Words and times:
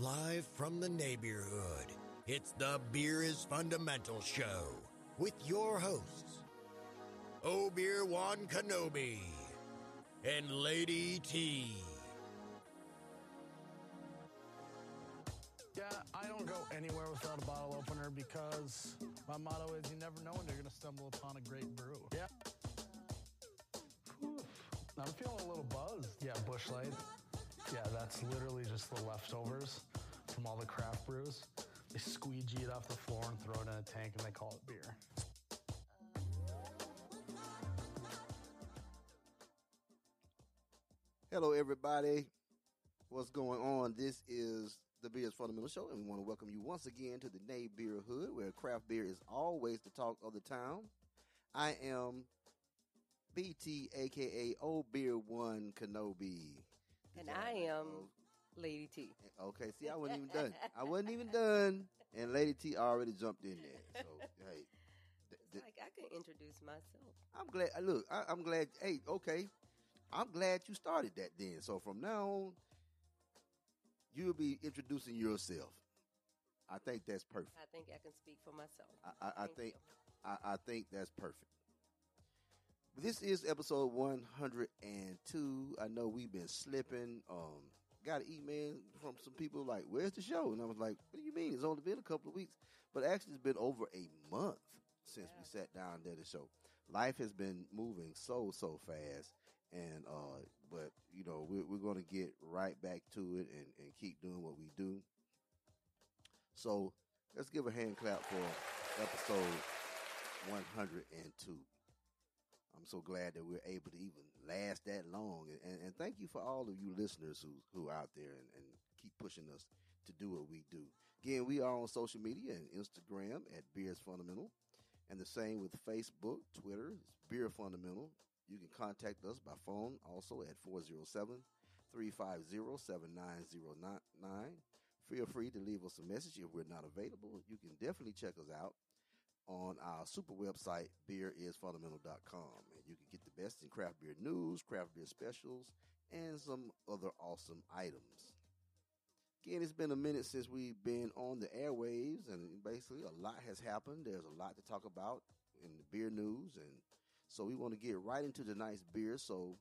Live 0.00 0.48
from 0.54 0.80
the 0.80 0.88
neighborhood, 0.88 1.84
it's 2.26 2.52
the 2.52 2.80
Beer 2.90 3.22
is 3.22 3.46
Fundamental 3.50 4.18
Show 4.22 4.74
with 5.18 5.34
your 5.44 5.78
hosts, 5.78 6.40
Obeer 7.44 8.08
Wan 8.08 8.38
Kenobi 8.48 9.18
and 10.24 10.50
Lady 10.50 11.20
T. 11.22 11.66
Yeah, 15.76 15.84
I 16.14 16.26
don't 16.28 16.46
go 16.46 16.56
anywhere 16.74 17.10
without 17.10 17.42
a 17.42 17.44
bottle 17.44 17.76
opener 17.76 18.08
because 18.08 18.96
my 19.28 19.36
motto 19.36 19.74
is 19.74 19.90
you 19.92 19.98
never 20.00 20.18
know 20.24 20.32
when 20.32 20.46
you're 20.46 20.56
going 20.56 20.64
to 20.64 20.74
stumble 20.74 21.10
upon 21.12 21.36
a 21.36 21.46
great 21.46 21.76
brew. 21.76 22.00
Yeah. 22.14 22.26
Whew. 24.20 24.38
I'm 24.98 25.12
feeling 25.12 25.40
a 25.40 25.46
little 25.46 25.66
buzzed. 25.68 26.24
Yeah, 26.24 26.32
Busch 26.46 26.70
Light. 26.70 26.94
Yeah, 27.72 27.78
that's 27.92 28.20
literally 28.24 28.64
just 28.64 28.92
the 28.92 29.00
leftovers 29.02 29.80
from 30.34 30.44
all 30.44 30.56
the 30.56 30.66
craft 30.66 31.06
brews. 31.06 31.44
They 31.92 32.00
squeegee 32.00 32.64
it 32.64 32.70
off 32.70 32.88
the 32.88 32.94
floor 32.94 33.22
and 33.28 33.38
throw 33.40 33.62
it 33.62 33.68
in 33.68 33.68
a 33.68 33.82
tank 33.82 34.14
and 34.16 34.26
they 34.26 34.32
call 34.32 34.52
it 34.56 34.66
beer. 34.66 34.96
Hello, 41.30 41.52
everybody. 41.52 42.26
What's 43.08 43.30
going 43.30 43.60
on? 43.60 43.94
This 43.96 44.24
is 44.28 44.78
the 45.00 45.08
Beer's 45.08 45.34
Fundamental 45.34 45.68
Show, 45.68 45.90
and 45.92 46.00
we 46.00 46.04
want 46.04 46.20
to 46.20 46.26
welcome 46.26 46.48
you 46.50 46.60
once 46.60 46.86
again 46.86 47.20
to 47.20 47.28
the 47.28 47.38
Nay 47.48 47.68
Beer 47.76 48.00
Hood, 48.08 48.30
where 48.34 48.50
craft 48.50 48.88
beer 48.88 49.04
is 49.04 49.20
always 49.32 49.78
the 49.78 49.90
talk 49.90 50.16
of 50.24 50.32
the 50.32 50.40
town. 50.40 50.80
I 51.54 51.76
am 51.84 52.24
BT, 53.36 53.90
aka 53.96 54.54
Obeer 54.60 55.22
Wan 55.24 55.72
Kenobi. 55.80 56.64
And 57.18 57.28
I 57.30 57.52
am 57.68 57.80
um, 57.86 58.08
Lady 58.56 58.88
T. 58.94 59.10
Okay, 59.42 59.70
see, 59.78 59.88
I 59.88 59.96
wasn't 59.96 60.18
even 60.18 60.28
done. 60.30 60.54
I 60.78 60.84
wasn't 60.84 61.10
even 61.10 61.28
done, 61.30 61.84
and 62.16 62.32
Lady 62.32 62.54
T 62.54 62.76
already 62.76 63.12
jumped 63.12 63.44
in 63.44 63.56
there. 63.62 63.82
So, 64.02 64.08
hey, 64.46 64.64
th- 65.30 65.40
It's 65.40 65.52
th- 65.52 65.64
like 65.64 65.78
I 65.80 65.90
can 65.94 66.06
introduce 66.16 66.60
myself. 66.62 67.14
I'm 67.38 67.46
glad. 67.50 67.68
Look, 67.82 68.04
I, 68.10 68.22
I'm 68.28 68.42
glad. 68.42 68.68
Hey, 68.80 69.00
okay, 69.08 69.48
I'm 70.12 70.30
glad 70.32 70.62
you 70.66 70.74
started 70.74 71.12
that 71.16 71.30
then. 71.38 71.58
So 71.60 71.78
from 71.80 72.00
now 72.00 72.26
on, 72.28 72.52
you'll 74.14 74.34
be 74.34 74.58
introducing 74.62 75.14
yourself. 75.16 75.72
I 76.70 76.78
think 76.78 77.02
that's 77.06 77.24
perfect. 77.24 77.52
I 77.60 77.66
think 77.72 77.86
I 77.94 77.98
can 78.02 78.12
speak 78.12 78.38
for 78.44 78.52
myself. 78.52 78.94
I, 79.04 79.26
I, 79.26 79.44
I 79.44 79.46
think. 79.56 79.74
I, 80.24 80.36
I 80.52 80.56
think 80.66 80.86
that's 80.92 81.10
perfect. 81.10 81.44
This 82.96 83.22
is 83.22 83.44
episode 83.48 83.92
102. 83.92 85.76
I 85.80 85.88
know 85.88 86.08
we've 86.08 86.30
been 86.32 86.48
slipping. 86.48 87.22
Um, 87.30 87.62
got 88.04 88.20
an 88.20 88.26
email 88.30 88.74
from 89.00 89.14
some 89.22 89.32
people 89.32 89.64
like, 89.64 89.84
"Where's 89.88 90.12
the 90.12 90.20
show?" 90.20 90.52
And 90.52 90.60
I 90.60 90.66
was 90.66 90.76
like, 90.76 90.96
"What 91.10 91.20
do 91.20 91.24
you 91.24 91.32
mean? 91.32 91.54
It's 91.54 91.64
only 91.64 91.80
been 91.80 91.98
a 91.98 92.02
couple 92.02 92.28
of 92.28 92.34
weeks." 92.34 92.56
But 92.92 93.04
actually, 93.04 93.34
it's 93.34 93.42
been 93.42 93.56
over 93.56 93.84
a 93.94 94.08
month 94.30 94.58
since 95.06 95.30
we 95.38 95.44
sat 95.44 95.72
down 95.72 95.94
and 95.94 96.04
did 96.04 96.18
the 96.18 96.24
show. 96.24 96.48
Life 96.90 97.16
has 97.18 97.32
been 97.32 97.64
moving 97.72 98.10
so 98.12 98.50
so 98.52 98.78
fast, 98.86 99.32
and 99.72 100.04
uh, 100.06 100.44
but 100.70 100.90
you 101.10 101.24
know 101.24 101.46
we're, 101.48 101.64
we're 101.64 101.78
going 101.78 102.04
to 102.04 102.14
get 102.14 102.34
right 102.42 102.80
back 102.82 103.02
to 103.14 103.20
it 103.20 103.48
and, 103.50 103.66
and 103.78 103.96
keep 103.98 104.20
doing 104.20 104.42
what 104.42 104.58
we 104.58 104.70
do. 104.76 105.00
So 106.54 106.92
let's 107.34 107.48
give 107.48 107.66
a 107.66 107.70
hand 107.70 107.96
clap 107.96 108.22
for 108.24 109.02
episode 109.02 109.56
102. 110.48 111.56
I'm 112.80 112.86
so 112.86 113.02
glad 113.04 113.34
that 113.34 113.44
we're 113.44 113.60
able 113.66 113.90
to 113.90 113.98
even 113.98 114.24
last 114.48 114.86
that 114.86 115.04
long. 115.12 115.46
And, 115.64 115.78
and 115.84 115.96
thank 115.96 116.14
you 116.18 116.26
for 116.26 116.40
all 116.40 116.62
of 116.62 116.80
you 116.80 116.94
listeners 116.96 117.44
who, 117.44 117.52
who 117.74 117.88
are 117.88 117.94
out 117.94 118.08
there 118.16 118.32
and, 118.40 118.48
and 118.56 118.64
keep 118.96 119.12
pushing 119.20 119.44
us 119.54 119.66
to 120.06 120.12
do 120.12 120.30
what 120.30 120.48
we 120.48 120.64
do. 120.70 120.88
Again, 121.22 121.44
we 121.44 121.60
are 121.60 121.76
on 121.76 121.88
social 121.88 122.20
media 122.20 122.56
and 122.56 122.64
Instagram 122.72 123.44
at 123.52 123.68
Beers 123.74 124.00
Fundamental. 124.04 124.50
And 125.10 125.20
the 125.20 125.26
same 125.26 125.60
with 125.60 125.72
Facebook, 125.84 126.40
Twitter, 126.56 126.94
it's 126.96 127.20
Beer 127.28 127.50
Fundamental. 127.50 128.08
You 128.48 128.56
can 128.56 128.68
contact 128.72 129.24
us 129.28 129.38
by 129.38 129.52
phone 129.66 129.94
also 130.08 130.40
at 130.40 130.56
407 130.64 131.36
350 131.92 132.80
7909. 132.80 134.30
Feel 135.10 135.26
free 135.26 135.50
to 135.50 135.58
leave 135.58 135.84
us 135.84 135.98
a 135.98 136.06
message 136.06 136.38
if 136.38 136.48
we're 136.54 136.64
not 136.70 136.86
available. 136.86 137.42
You 137.50 137.58
can 137.58 137.76
definitely 137.80 138.14
check 138.14 138.38
us 138.40 138.48
out 138.48 138.72
on 139.46 139.74
our 139.82 140.06
super 140.06 140.32
website, 140.32 140.88
beerisfundamental.com. 141.10 142.69
You 142.90 142.96
can 142.96 143.06
get 143.12 143.24
the 143.24 143.42
best 143.42 143.62
in 143.62 143.68
craft 143.68 144.00
beer 144.02 144.14
news, 144.20 144.62
craft 144.62 144.94
beer 144.96 145.06
specials, 145.06 145.66
and 146.12 146.40
some 146.40 146.72
other 146.90 147.10
awesome 147.20 147.62
items. 147.74 148.34
Again, 149.46 149.62
it's 149.62 149.72
been 149.72 149.92
a 149.92 149.96
minute 149.96 150.26
since 150.26 150.50
we've 150.50 150.82
been 150.84 151.10
on 151.14 151.38
the 151.38 151.46
airwaves, 151.46 152.28
and 152.28 152.62
basically 152.64 153.02
a 153.04 153.22
lot 153.22 153.36
has 153.46 153.60
happened. 153.60 154.04
There's 154.04 154.24
a 154.24 154.38
lot 154.42 154.56
to 154.56 154.62
talk 154.62 154.84
about 154.84 155.22
in 155.64 155.70
the 155.78 155.84
beer 155.96 156.10
news, 156.10 156.56
and 156.56 156.74
so 157.28 157.44
we 157.44 157.54
want 157.54 157.72
to 157.72 157.86
get 157.86 157.96
right 157.98 158.24
into 158.24 158.42
tonight's 158.42 158.82
beer 158.92 159.16
so 159.16 159.56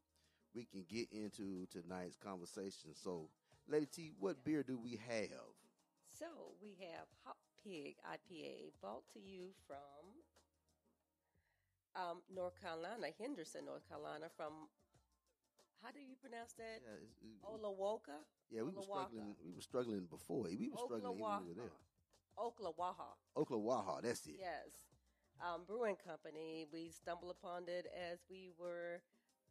we 0.55 0.65
can 0.65 0.83
get 0.89 1.07
into 1.11 1.67
tonight's 1.71 2.17
conversation. 2.17 2.91
So, 2.95 3.29
Lady 3.67 3.85
T, 3.85 4.11
what 4.19 4.43
beer 4.43 4.63
do 4.63 4.77
we 4.77 4.99
have? 5.07 5.53
So 6.17 6.25
we 6.61 6.75
have 6.81 7.05
Hot 7.23 7.37
Pig 7.63 7.95
IPA 8.03 8.73
brought 8.81 9.07
to 9.13 9.19
you 9.19 9.53
from 9.67 10.09
um, 11.99 12.21
North 12.33 12.55
Carolina, 12.61 13.07
Henderson, 13.19 13.65
North 13.65 13.87
Carolina. 13.87 14.27
From 14.35 14.69
how 15.83 15.91
do 15.91 15.99
you 15.99 16.15
pronounce 16.21 16.53
that? 16.53 16.79
Yeah, 16.83 16.95
it's- 16.95 17.17
it- 17.21 17.41
Olawoka. 17.43 18.23
Yeah, 18.49 18.63
we 18.63 18.71
were 18.71 18.81
struggling. 18.83 19.35
We 19.43 19.51
were 19.51 19.61
struggling 19.61 20.05
before. 20.05 20.43
We 20.43 20.69
were 20.69 20.77
struggling 20.77 21.03
even 21.15 21.19
when 21.19 21.43
we 21.43 21.49
were 21.49 21.53
there. 21.55 21.71
Oklawaha. 22.37 23.17
Oklawaha, 23.35 24.01
that's 24.01 24.25
it. 24.27 24.35
Yes. 24.39 24.87
Um, 25.41 25.63
brewing 25.65 25.95
company. 25.97 26.65
We 26.71 26.89
stumbled 26.89 27.31
upon 27.31 27.67
it 27.69 27.85
as 27.87 28.19
we 28.29 28.51
were 28.57 29.01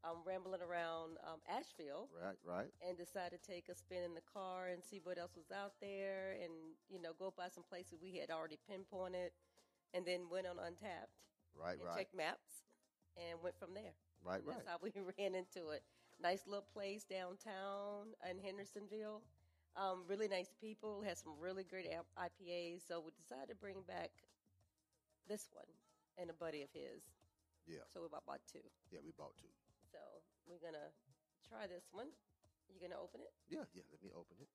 um, 0.04 0.22
rambling 0.24 0.62
around 0.62 1.18
um, 1.24 1.40
Asheville 1.48 2.08
Right, 2.14 2.38
right. 2.44 2.70
and 2.86 2.96
decided 2.96 3.42
to 3.42 3.50
take 3.50 3.68
a 3.68 3.74
spin 3.74 4.04
in 4.04 4.14
the 4.14 4.20
car 4.20 4.68
and 4.68 4.82
see 4.84 5.00
what 5.02 5.18
else 5.18 5.34
was 5.34 5.50
out 5.50 5.72
there 5.80 6.36
and, 6.40 6.52
you 6.88 7.00
know, 7.00 7.12
go 7.18 7.32
by 7.36 7.48
some 7.48 7.64
places 7.64 7.98
we 8.00 8.16
had 8.16 8.30
already 8.30 8.58
pinpointed 8.68 9.32
and 9.94 10.06
then 10.06 10.28
went 10.30 10.46
on 10.46 10.56
Untappd 10.56 11.10
Right, 11.58 11.76
and 11.76 11.84
right. 11.84 11.98
checked 11.98 12.14
maps 12.14 12.64
and 13.18 13.42
went 13.42 13.58
from 13.58 13.74
there. 13.74 13.94
Right, 14.22 14.42
That's 14.46 14.62
right. 14.62 14.66
how 14.66 14.78
we 14.82 14.94
ran 15.18 15.34
into 15.34 15.74
it. 15.74 15.82
Nice 16.22 16.46
little 16.46 16.66
place 16.74 17.04
downtown 17.04 18.14
in 18.26 18.38
Hendersonville. 18.38 19.22
Um, 19.78 20.02
really 20.08 20.26
nice 20.26 20.50
people. 20.58 21.02
Had 21.02 21.18
some 21.18 21.38
really 21.38 21.62
great 21.62 21.86
IPAs. 22.18 22.82
So 22.86 22.98
we 22.98 23.14
decided 23.14 23.50
to 23.50 23.54
bring 23.54 23.82
back 23.86 24.10
this 25.30 25.46
one 25.54 25.70
and 26.18 26.30
a 26.30 26.34
buddy 26.34 26.62
of 26.62 26.70
his. 26.74 27.06
Yeah. 27.66 27.86
So 27.92 28.02
we 28.02 28.08
bought, 28.10 28.26
bought 28.26 28.42
two. 28.50 28.64
Yeah, 28.90 28.98
we 29.04 29.12
bought 29.14 29.38
two. 29.38 29.52
So 29.92 29.98
we're 30.50 30.58
gonna 30.58 30.90
try 31.46 31.70
this 31.70 31.86
one. 31.92 32.10
You 32.66 32.82
gonna 32.82 32.98
open 32.98 33.22
it? 33.22 33.30
Yeah, 33.46 33.64
yeah. 33.72 33.86
Let 33.92 34.02
me 34.02 34.10
open 34.10 34.36
it. 34.42 34.50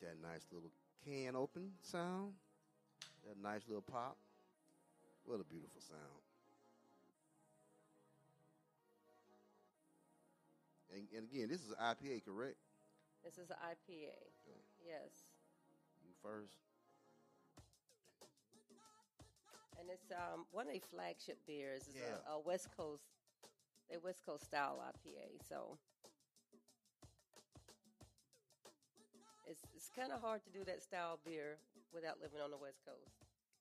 Get 0.00 0.08
that 0.08 0.28
nice 0.28 0.46
little 0.52 0.70
can 1.04 1.36
open 1.36 1.72
sound. 1.80 2.32
That 3.26 3.36
nice 3.42 3.62
little 3.68 3.82
pop. 3.82 4.16
What 5.24 5.40
a 5.40 5.44
beautiful 5.44 5.80
sound. 5.80 6.22
And, 10.94 11.06
and 11.16 11.28
again, 11.30 11.48
this 11.48 11.60
is 11.60 11.74
IPA, 11.80 12.24
correct? 12.24 12.56
This 13.24 13.38
is 13.38 13.48
IPA. 13.50 14.14
Okay. 14.46 14.60
Yes, 14.86 15.26
You 16.04 16.12
first. 16.22 16.54
and 19.78 19.88
it's 19.90 20.10
um 20.12 20.46
one 20.52 20.66
of 20.66 20.72
their 20.72 20.80
flagship 20.90 21.38
beers. 21.46 21.82
It's 21.88 21.98
Yeah. 21.98 22.16
a, 22.28 22.34
a 22.34 22.40
West 22.40 22.68
Coast, 22.76 23.04
a 23.92 23.98
West 23.98 24.24
Coast 24.24 24.44
style 24.44 24.78
IPA. 24.82 25.42
So 25.48 25.78
it's 29.46 29.62
it's 29.74 29.88
kind 29.94 30.12
of 30.12 30.20
hard 30.20 30.42
to 30.44 30.50
do 30.50 30.64
that 30.66 30.82
style 30.82 31.18
beer 31.24 31.58
without 31.94 32.18
living 32.20 32.40
on 32.42 32.50
the 32.50 32.58
West 32.58 32.82
Coast. 32.84 33.14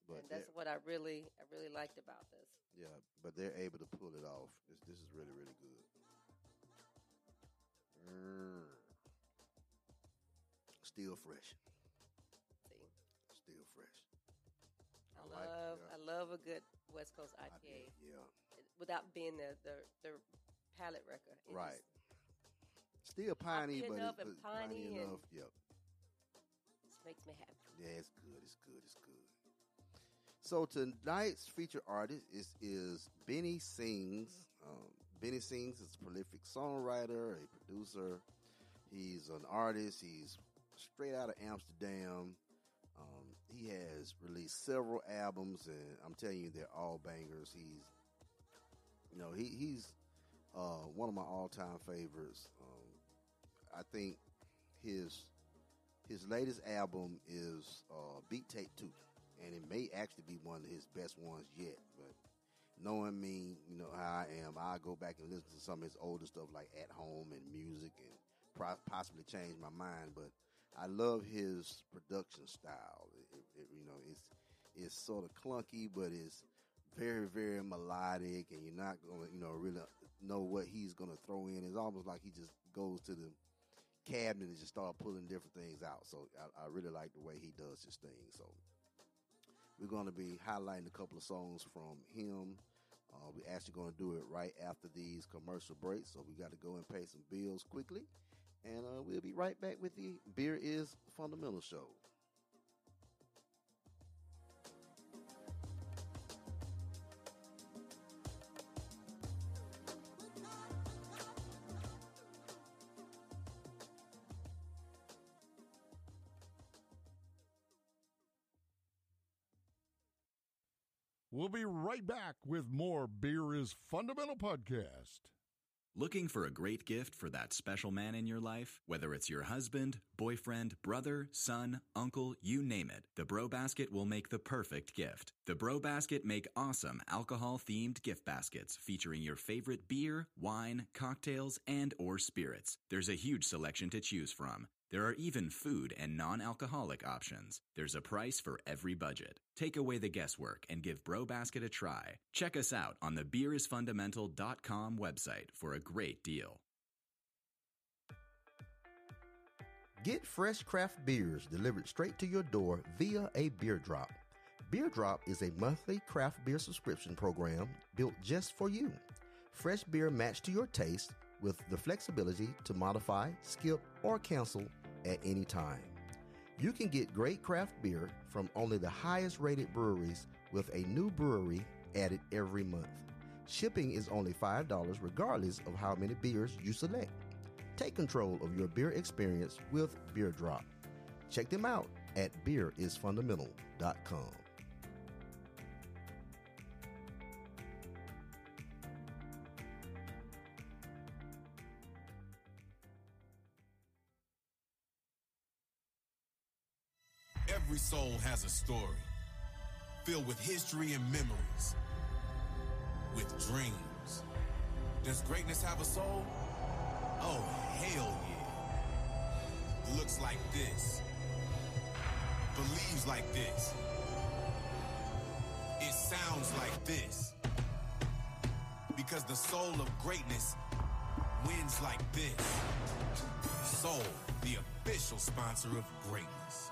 But 0.09 0.25
and 0.25 0.29
that's 0.29 0.49
what 0.53 0.67
I 0.67 0.77
really 0.85 1.29
I 1.41 1.43
really 1.53 1.69
liked 1.73 1.97
about 1.97 2.25
this. 2.29 2.49
Yeah, 2.77 2.91
but 3.23 3.33
they're 3.37 3.55
able 3.57 3.79
to 3.79 3.87
pull 3.87 4.11
it 4.19 4.25
off. 4.27 4.51
This, 4.67 4.77
this 4.85 4.99
is 4.99 5.07
really, 5.15 5.31
really 5.33 5.55
good. 5.63 5.85
Mm. 8.05 8.69
Still 10.83 11.17
fresh. 11.25 11.55
See, 12.69 12.85
Still 13.33 13.65
fresh. 13.73 13.97
I, 15.17 15.23
like 15.33 15.49
it, 15.49 15.49
love 15.49 15.77
yeah. 15.81 15.95
I 15.95 15.97
love 16.05 16.27
a 16.31 16.37
good 16.37 16.61
West 16.93 17.15
Coast 17.17 17.33
IPA 17.41 17.89
Yeah. 18.03 18.21
without 18.79 19.03
being 19.13 19.37
the 19.37 19.57
the, 19.65 19.75
the 20.03 20.11
palate 20.77 21.03
wrecker. 21.09 21.33
It 21.49 21.53
Right. 21.55 21.81
Still 23.03 23.35
piney, 23.35 23.83
but 23.87 23.97
enough 23.97 24.15
it's 24.19 24.27
and 24.27 24.35
but 24.41 24.43
piney 24.51 24.75
piney 24.75 24.99
and- 25.01 25.09
enough. 25.17 25.25
Yep. 25.33 25.51
Makes 27.05 27.25
me 27.27 27.33
happy. 27.39 27.53
Yeah, 27.79 27.99
it's 27.99 28.09
good. 28.23 28.41
It's 28.43 28.57
good. 28.65 28.81
It's 28.83 28.97
good. 29.05 29.13
So 30.41 30.65
tonight's 30.65 31.45
featured 31.45 31.81
artist 31.87 32.25
is 32.33 32.49
is 32.61 33.09
Benny 33.27 33.59
Sings. 33.59 34.29
Um, 34.65 34.89
Benny 35.21 35.39
Sings 35.39 35.79
is 35.79 35.97
a 35.99 36.03
prolific 36.03 36.41
songwriter, 36.43 37.35
a 37.35 37.65
producer. 37.65 38.19
He's 38.91 39.29
an 39.29 39.41
artist. 39.49 40.01
He's 40.01 40.37
straight 40.75 41.15
out 41.15 41.29
of 41.29 41.35
Amsterdam. 41.43 42.35
Um, 42.97 43.25
he 43.47 43.69
has 43.69 44.13
released 44.21 44.65
several 44.65 45.01
albums, 45.21 45.67
and 45.67 45.97
I'm 46.05 46.13
telling 46.13 46.39
you, 46.39 46.51
they're 46.53 46.67
all 46.75 46.99
bangers. 47.03 47.51
He's, 47.53 47.83
you 49.11 49.19
know, 49.19 49.31
he, 49.35 49.43
he's 49.43 49.87
uh, 50.55 50.87
one 50.95 51.09
of 51.09 51.15
my 51.15 51.23
all-time 51.23 51.79
favorites. 51.85 52.49
Um, 52.61 53.79
I 53.79 53.81
think 53.91 54.17
his 54.83 55.25
his 56.07 56.27
latest 56.27 56.61
album 56.67 57.19
is 57.27 57.83
uh, 57.91 58.19
Beat 58.29 58.47
Tape 58.49 58.69
Two, 58.77 58.91
and 59.43 59.53
it 59.53 59.63
may 59.69 59.89
actually 59.95 60.25
be 60.27 60.39
one 60.43 60.61
of 60.63 60.69
his 60.69 60.85
best 60.95 61.17
ones 61.17 61.45
yet. 61.55 61.77
But 61.97 62.13
knowing 62.83 63.19
me, 63.19 63.57
you 63.67 63.77
know 63.77 63.89
how 63.95 64.23
I 64.23 64.27
am, 64.45 64.55
I 64.59 64.77
go 64.81 64.95
back 64.95 65.15
and 65.19 65.29
listen 65.29 65.51
to 65.53 65.59
some 65.59 65.79
of 65.79 65.83
his 65.83 65.97
older 65.99 66.25
stuff 66.25 66.47
like 66.53 66.69
At 66.79 66.91
Home 66.91 67.27
and 67.31 67.41
music, 67.51 67.93
and 67.99 68.17
pro- 68.55 68.79
possibly 68.89 69.23
change 69.23 69.55
my 69.61 69.69
mind. 69.75 70.11
But 70.15 70.29
I 70.77 70.87
love 70.87 71.23
his 71.23 71.83
production 71.91 72.47
style. 72.47 73.09
It, 73.31 73.61
it, 73.61 73.67
you 73.71 73.85
know, 73.85 73.99
it's 74.09 74.21
it's 74.75 74.95
sort 74.95 75.25
of 75.25 75.31
clunky, 75.41 75.89
but 75.93 76.11
it's 76.11 76.43
very 76.97 77.27
very 77.27 77.63
melodic, 77.63 78.47
and 78.51 78.63
you're 78.63 78.75
not 78.75 78.97
gonna 79.07 79.29
you 79.33 79.39
know 79.39 79.51
really 79.57 79.81
know 80.21 80.41
what 80.41 80.65
he's 80.65 80.93
gonna 80.93 81.17
throw 81.25 81.47
in. 81.47 81.63
It's 81.65 81.75
almost 81.75 82.07
like 82.07 82.21
he 82.23 82.31
just 82.31 82.51
goes 82.73 83.01
to 83.01 83.11
the 83.11 83.31
cabinet 84.05 84.47
and 84.47 84.57
just 84.57 84.69
start 84.69 84.95
pulling 85.01 85.27
different 85.27 85.53
things 85.53 85.83
out. 85.83 86.05
So 86.05 86.27
I, 86.39 86.65
I 86.65 86.67
really 86.71 86.89
like 86.89 87.13
the 87.13 87.21
way 87.21 87.35
he 87.41 87.53
does 87.57 87.83
his 87.83 87.95
thing. 87.97 88.29
So 88.31 88.45
we're 89.79 89.87
going 89.87 90.05
to 90.05 90.11
be 90.11 90.39
highlighting 90.47 90.87
a 90.87 90.97
couple 90.97 91.17
of 91.17 91.23
songs 91.23 91.65
from 91.73 91.97
him. 92.13 92.55
Uh, 93.13 93.31
we're 93.33 93.53
actually 93.53 93.73
going 93.73 93.91
to 93.91 93.97
do 93.97 94.15
it 94.15 94.23
right 94.29 94.53
after 94.67 94.87
these 94.93 95.25
commercial 95.25 95.75
breaks. 95.81 96.11
So 96.11 96.23
we 96.27 96.35
got 96.35 96.51
to 96.51 96.57
go 96.57 96.75
and 96.75 96.87
pay 96.87 97.05
some 97.05 97.21
bills 97.29 97.63
quickly. 97.67 98.03
And 98.63 98.85
uh, 98.85 99.01
we'll 99.01 99.21
be 99.21 99.33
right 99.33 99.59
back 99.61 99.77
with 99.81 99.95
the 99.95 100.19
Beer 100.35 100.57
is 100.61 100.95
Fundamental 101.15 101.61
show. 101.61 101.87
Right 121.85 122.07
back 122.07 122.33
with 122.47 122.65
more 122.67 123.05
Beer 123.05 123.53
is 123.53 123.75
Fundamental 123.91 124.35
podcast. 124.35 125.19
Looking 125.95 126.27
for 126.27 126.43
a 126.43 126.49
great 126.49 126.83
gift 126.83 127.13
for 127.13 127.29
that 127.29 127.53
special 127.53 127.91
man 127.91 128.15
in 128.15 128.25
your 128.25 128.39
life? 128.39 128.81
Whether 128.87 129.13
it's 129.13 129.29
your 129.29 129.43
husband, 129.43 129.99
boyfriend, 130.17 130.81
brother, 130.81 131.29
son, 131.31 131.81
uncle, 131.95 132.33
you 132.41 132.63
name 132.63 132.89
it, 132.89 133.03
the 133.15 133.23
Bro 133.23 133.49
Basket 133.49 133.93
will 133.93 134.07
make 134.07 134.29
the 134.29 134.39
perfect 134.39 134.95
gift. 134.95 135.33
The 135.45 135.53
Bro 135.53 135.81
Basket 135.81 136.25
make 136.25 136.47
awesome 136.55 137.01
alcohol-themed 137.07 138.01
gift 138.01 138.25
baskets 138.25 138.79
featuring 138.81 139.21
your 139.21 139.35
favorite 139.35 139.87
beer, 139.87 140.27
wine, 140.41 140.87
cocktails, 140.95 141.59
and 141.67 141.93
or 141.99 142.17
spirits. 142.17 142.79
There's 142.89 143.09
a 143.09 143.13
huge 143.13 143.45
selection 143.45 143.91
to 143.91 143.99
choose 143.99 144.31
from. 144.31 144.69
There 144.95 145.07
are 145.07 145.15
even 145.15 145.49
food 145.49 145.93
and 145.99 146.15
non-alcoholic 146.15 147.05
options. 147.05 147.59
There's 147.75 147.95
a 147.95 147.99
price 148.01 148.39
for 148.39 148.61
every 148.65 148.93
budget. 148.93 149.41
Take 149.57 149.75
away 149.75 149.97
the 149.97 150.07
guesswork 150.07 150.65
and 150.69 150.81
give 150.81 151.03
Bro 151.03 151.25
Basket 151.25 151.63
a 151.63 151.67
try. 151.67 152.13
Check 152.31 152.55
us 152.55 152.71
out 152.71 152.95
on 153.01 153.13
the 153.13 153.25
beerisfundamental.com 153.25 154.97
website 154.97 155.51
for 155.53 155.73
a 155.73 155.81
great 155.81 156.23
deal. 156.23 156.61
Get 160.05 160.25
fresh 160.25 160.63
craft 160.63 161.05
beers 161.05 161.45
delivered 161.51 161.89
straight 161.89 162.17
to 162.19 162.25
your 162.25 162.43
door 162.43 162.79
via 162.97 163.29
a 163.35 163.49
beer 163.49 163.79
drop. 163.79 164.13
Beer 164.71 164.87
Drop 164.87 165.19
is 165.27 165.41
a 165.41 165.51
monthly 165.59 165.99
craft 166.07 166.45
beer 166.45 166.57
subscription 166.57 167.17
program 167.17 167.67
built 167.97 168.13
just 168.23 168.53
for 168.53 168.69
you. 168.69 168.93
Fresh 169.51 169.83
beer 169.83 170.09
matched 170.09 170.45
to 170.45 170.53
your 170.53 170.67
taste 170.67 171.11
with 171.41 171.61
the 171.69 171.77
flexibility 171.77 172.49
to 172.63 172.73
modify, 172.73 173.29
skip, 173.43 173.81
or 174.03 174.19
cancel 174.19 174.63
at 175.05 175.19
any 175.23 175.45
time. 175.45 175.79
You 176.59 176.71
can 176.71 176.87
get 176.87 177.13
great 177.13 177.43
craft 177.43 177.73
beer 177.81 178.09
from 178.27 178.49
only 178.55 178.77
the 178.77 178.89
highest 178.89 179.39
rated 179.39 179.73
breweries 179.73 180.27
with 180.51 180.73
a 180.73 180.87
new 180.87 181.09
brewery 181.11 181.65
added 181.95 182.19
every 182.31 182.63
month. 182.63 182.87
Shipping 183.47 183.91
is 183.91 184.09
only 184.09 184.33
$5 184.33 184.97
regardless 185.01 185.59
of 185.67 185.75
how 185.75 185.95
many 185.95 186.15
beers 186.15 186.57
you 186.63 186.73
select. 186.73 187.11
Take 187.77 187.95
control 187.95 188.39
of 188.41 188.57
your 188.57 188.67
beer 188.67 188.91
experience 188.91 189.57
with 189.71 189.95
Beer 190.13 190.31
Drop. 190.31 190.63
Check 191.29 191.49
them 191.49 191.65
out 191.65 191.87
at 192.15 192.31
beerisfundamental.com. 192.45 194.44
soul 207.85 208.13
has 208.23 208.43
a 208.43 208.49
story 208.49 208.97
filled 210.05 210.25
with 210.25 210.39
history 210.39 210.93
and 210.93 211.03
memories, 211.11 211.75
with 213.15 213.29
dreams. 213.47 214.23
Does 215.03 215.21
greatness 215.21 215.61
have 215.61 215.79
a 215.79 215.85
soul? 215.85 216.25
Oh, 217.21 217.43
hell 217.77 218.19
yeah. 218.27 219.97
Looks 219.99 220.19
like 220.19 220.39
this, 220.51 220.99
believes 222.55 223.05
like 223.05 223.31
this, 223.33 223.71
it 225.79 225.93
sounds 225.93 226.51
like 226.57 226.83
this. 226.85 227.33
Because 228.97 229.25
the 229.25 229.35
soul 229.35 229.75
of 229.79 229.87
greatness 230.01 230.55
wins 231.45 231.79
like 231.83 232.01
this. 232.13 232.47
Soul, 233.63 234.01
the 234.41 234.55
official 234.55 235.19
sponsor 235.19 235.69
of 235.69 235.85
greatness. 236.09 236.71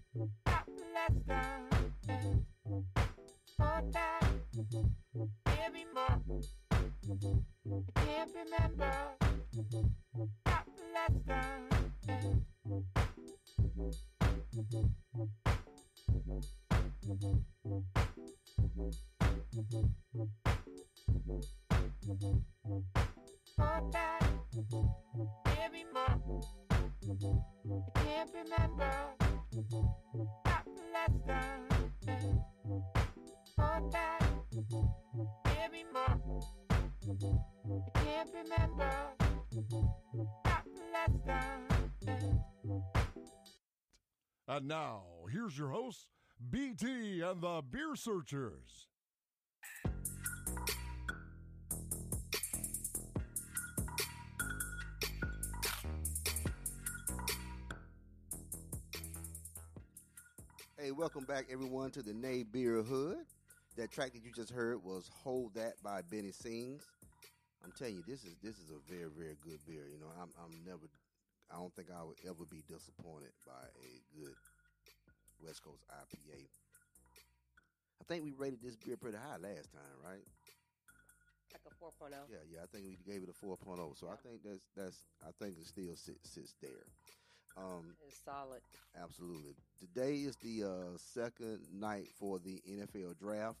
remember 8.51 8.91
not 10.45 10.65
last 10.93 11.27
time. 11.27 12.50
Remember 38.43 38.89
not 40.13 40.65
last 40.93 41.25
time. 41.27 41.67
And 44.47 44.67
now, 44.67 45.03
here's 45.31 45.57
your 45.57 45.69
hosts, 45.69 46.07
BT 46.49 47.21
and 47.21 47.41
the 47.41 47.61
Beer 47.69 47.95
Searchers. 47.95 48.87
Hey, 60.77 60.91
welcome 60.91 61.25
back, 61.25 61.45
everyone, 61.51 61.91
to 61.91 62.01
the 62.01 62.13
Nay 62.13 62.43
Beer 62.43 62.81
Hood. 62.81 63.17
That 63.77 63.91
track 63.91 64.13
that 64.13 64.23
you 64.23 64.31
just 64.35 64.49
heard 64.49 64.83
was 64.83 65.09
Hold 65.23 65.53
That 65.53 65.73
by 65.83 66.01
Benny 66.01 66.31
Sings. 66.31 66.83
I'm 67.63 67.71
telling 67.71 67.95
you, 67.95 68.03
this 68.03 68.23
is 68.23 68.35
this 68.41 68.57
is 68.59 68.69
a 68.71 68.79
very 68.91 69.09
very 69.09 69.37
good 69.41 69.63
beer. 69.65 69.87
You 69.87 69.99
know, 69.99 70.11
I'm 70.19 70.31
I'm 70.37 70.63
never, 70.65 70.87
I 71.51 71.57
don't 71.57 71.73
think 71.75 71.89
I 71.91 72.03
would 72.03 72.17
ever 72.27 72.45
be 72.45 72.63
disappointed 72.67 73.33
by 73.45 73.63
a 73.77 74.01
good 74.17 74.35
West 75.39 75.61
Coast 75.63 75.83
IPA. 75.89 76.47
I 77.99 78.03
think 78.05 78.23
we 78.23 78.31
rated 78.33 78.61
this 78.61 78.75
beer 78.75 78.97
pretty 78.97 79.17
high 79.17 79.37
last 79.37 79.71
time, 79.71 79.97
right? 80.03 80.23
Like 81.53 81.61
a 81.67 81.73
4.0. 81.83 82.11
Yeah, 82.29 82.37
yeah. 82.49 82.59
I 82.63 82.67
think 82.67 82.85
we 82.87 82.97
gave 83.05 83.23
it 83.23 83.29
a 83.29 83.33
4.0. 83.33 83.97
So 83.97 84.07
I 84.07 84.15
think 84.15 84.41
that's 84.43 84.63
that's 84.75 85.05
I 85.25 85.31
think 85.39 85.57
it 85.59 85.67
still 85.67 85.95
sits 85.95 86.29
sits 86.29 86.55
there. 86.61 86.85
Um, 87.57 87.95
It's 88.07 88.17
solid. 88.23 88.61
Absolutely. 89.01 89.55
Today 89.79 90.15
is 90.23 90.37
the 90.37 90.63
uh, 90.63 90.97
second 90.97 91.59
night 91.73 92.07
for 92.19 92.39
the 92.39 92.61
NFL 92.67 93.13
draft. 93.13 93.59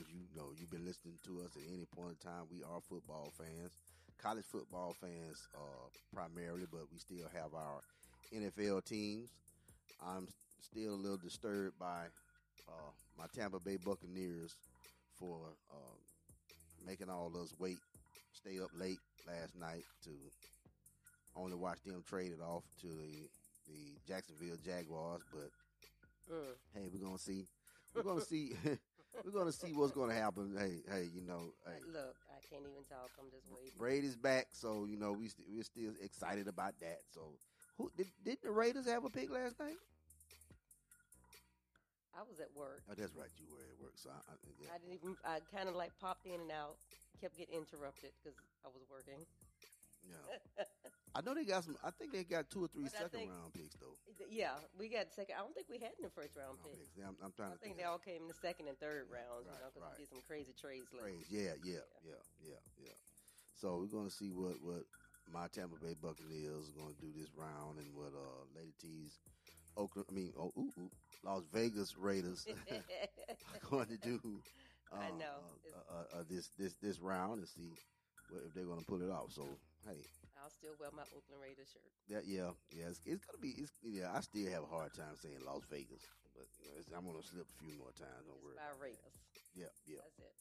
Uh, 0.00 0.06
as 0.06 0.08
you 0.12 0.26
know, 0.36 0.48
you've 0.58 0.70
been 0.70 0.84
listening 0.86 1.18
to 1.24 1.40
us 1.44 1.56
at 1.56 1.62
any 1.72 1.84
point 1.96 2.16
in 2.20 2.30
time. 2.30 2.44
We 2.50 2.62
are 2.62 2.80
football 2.80 3.32
fans, 3.36 3.72
college 4.22 4.44
football 4.50 4.94
fans 5.00 5.46
uh, 5.54 5.88
primarily, 6.14 6.66
but 6.70 6.82
we 6.92 6.98
still 6.98 7.28
have 7.32 7.54
our 7.54 7.80
NFL 8.34 8.84
teams. 8.84 9.30
I'm 10.04 10.26
still 10.60 10.94
a 10.94 10.96
little 11.00 11.16
disturbed 11.18 11.78
by 11.78 12.06
uh, 12.68 12.90
my 13.18 13.24
Tampa 13.34 13.60
Bay 13.60 13.76
Buccaneers 13.84 14.54
for 15.18 15.38
uh, 15.72 16.86
making 16.86 17.10
all 17.10 17.30
us 17.42 17.54
wait, 17.58 17.78
stay 18.32 18.58
up 18.60 18.70
late 18.78 18.98
last 19.26 19.54
night 19.58 19.84
to 20.04 20.10
only 21.36 21.56
watch 21.56 21.82
them 21.84 22.02
trade 22.08 22.32
it 22.32 22.42
off 22.42 22.64
to 22.80 22.86
the 22.88 23.28
the 23.68 23.96
Jacksonville 24.08 24.56
Jaguars. 24.64 25.22
But 25.32 25.50
Mm. 26.30 26.54
hey, 26.74 26.88
we're 26.92 27.04
gonna 27.04 27.18
see. 27.18 27.44
We're 27.92 28.02
gonna 28.04 28.20
see. 28.24 28.52
we're 29.24 29.30
gonna 29.32 29.52
see 29.52 29.72
what's 29.72 29.92
gonna 29.92 30.14
happen. 30.14 30.54
Hey, 30.56 30.82
hey, 30.90 31.08
you 31.14 31.20
know, 31.22 31.52
hey, 31.66 31.80
Look, 31.92 32.16
I 32.30 32.40
can't 32.48 32.62
even 32.62 32.84
talk. 32.88 33.10
I'm 33.18 33.30
just 33.30 33.46
waiting. 33.50 33.78
Brady's 33.78 34.16
back, 34.16 34.48
so 34.52 34.84
you 34.84 34.96
know 34.96 35.12
we 35.12 35.28
st- 35.28 35.48
we're 35.50 35.62
still 35.62 35.92
excited 36.02 36.48
about 36.48 36.78
that. 36.80 37.00
So, 37.12 37.20
who 37.78 37.90
did 37.96 38.06
did 38.24 38.38
the 38.42 38.50
Raiders 38.50 38.86
have 38.86 39.04
a 39.04 39.10
pick 39.10 39.30
last 39.30 39.58
night? 39.58 39.78
I 42.16 42.22
was 42.26 42.40
at 42.40 42.50
work. 42.58 42.82
Oh, 42.90 42.94
that's 42.98 43.14
right, 43.14 43.30
you 43.38 43.46
were 43.54 43.62
at 43.62 43.78
work. 43.80 43.94
So, 43.94 44.10
I, 44.10 44.18
I, 44.32 44.34
yeah. 44.60 44.74
I 44.74 44.78
didn't 44.78 44.94
even. 44.94 45.16
I 45.24 45.38
kind 45.54 45.68
of 45.68 45.76
like 45.76 45.92
popped 46.00 46.26
in 46.26 46.40
and 46.40 46.50
out. 46.50 46.76
Kept 47.20 47.36
getting 47.36 47.54
interrupted 47.54 48.10
because 48.22 48.38
I 48.64 48.68
was 48.68 48.82
working. 48.90 49.26
Yeah. 50.06 50.64
I 51.14 51.20
know 51.26 51.34
they 51.34 51.44
got 51.44 51.64
some. 51.64 51.74
I 51.82 51.90
think 51.90 52.12
they 52.12 52.22
got 52.22 52.48
two 52.50 52.62
or 52.64 52.68
three 52.68 52.86
second 52.86 53.10
think- 53.10 53.30
round 53.30 53.52
picks 53.52 53.74
though. 53.76 53.98
yeah, 54.30 54.54
we 54.78 54.88
got 54.88 55.10
second. 55.10 55.34
I 55.36 55.42
don't 55.42 55.54
think 55.54 55.66
we 55.68 55.78
had 55.82 55.90
in 55.98 56.06
the 56.06 56.14
first 56.14 56.36
round 56.38 56.54
Round 56.62 56.70
pick. 56.70 56.78
picks. 56.86 57.02
I'm, 57.02 57.16
I'm 57.18 57.34
trying 57.34 57.50
I 57.50 57.58
to 57.58 57.60
think 57.60 57.74
think. 57.74 57.82
they 57.82 57.88
all 57.90 57.98
came 57.98 58.22
in 58.22 58.28
the 58.30 58.38
second 58.38 58.68
and 58.70 58.78
third 58.78 59.10
rounds. 59.10 59.50
Right, 59.50 59.58
you 59.58 59.60
know, 59.60 59.70
because 59.74 59.82
right. 59.90 59.98
we 59.98 60.06
did 60.06 60.10
some 60.14 60.22
crazy 60.22 60.54
trades. 60.54 60.86
Praise. 60.94 61.26
Yeah, 61.26 61.58
yeah, 61.66 61.82
yeah, 62.06 62.22
yeah, 62.38 62.62
yeah. 62.78 62.96
So 63.58 63.82
we're 63.82 63.90
gonna 63.90 64.10
see 64.10 64.30
what 64.30 64.62
what 64.62 64.86
my 65.26 65.50
Tampa 65.50 65.76
Bay 65.82 65.98
Buccaneers 65.98 66.70
are 66.70 66.78
gonna 66.78 66.94
do 67.02 67.10
this 67.10 67.28
round, 67.34 67.82
and 67.82 67.90
what 67.92 68.14
uh 68.14 68.46
Lady 68.54 68.72
T's 68.78 69.18
Oakland, 69.76 70.06
I 70.10 70.14
mean, 70.14 70.32
oh, 70.38 70.52
ooh, 70.58 70.70
ooh, 70.78 70.90
Las 71.24 71.42
Vegas 71.52 71.96
Raiders 71.98 72.46
are 72.70 73.68
going 73.70 73.86
to 73.86 73.96
do. 73.98 74.20
I 74.92 75.10
know. 75.10 75.42
uh, 75.70 75.78
uh, 75.78 75.94
uh, 75.94 76.20
uh, 76.20 76.24
this 76.28 76.48
this 76.58 76.74
this 76.82 76.98
round 76.98 77.38
and 77.38 77.48
see 77.48 77.70
if 78.46 78.54
they're 78.54 78.64
gonna 78.64 78.82
pull 78.86 79.02
it 79.02 79.10
off. 79.10 79.30
So 79.32 79.46
hey, 79.86 80.02
I'll 80.42 80.50
still 80.50 80.74
wear 80.80 80.90
my 80.96 81.04
Oakland 81.16 81.42
Raiders 81.42 81.68
shirt. 81.72 81.92
that 82.08 82.24
yeah, 82.26 82.52
yeah, 82.72 82.88
it's, 82.90 83.00
it's 83.06 83.24
gonna 83.24 83.40
be. 83.40 83.54
It's, 83.60 83.72
yeah, 83.82 84.12
I 84.14 84.20
still 84.20 84.48
have 84.50 84.64
a 84.64 84.70
hard 84.72 84.92
time 84.94 85.14
saying 85.20 85.40
Las 85.44 85.62
Vegas, 85.70 86.02
but 86.34 86.46
you 86.60 86.66
know, 86.68 86.76
it's, 86.80 86.88
I'm 86.92 87.04
gonna 87.04 87.22
slip 87.22 87.46
a 87.48 87.56
few 87.64 87.72
more 87.78 87.92
times. 87.96 88.24
Don't 88.26 88.36
It's 88.36 88.44
worry. 88.44 88.56
by 88.58 88.72
Raiders. 88.80 89.14
Yeah, 89.54 89.72
yeah. 89.86 90.00
That's 90.04 90.18
it. 90.18 90.34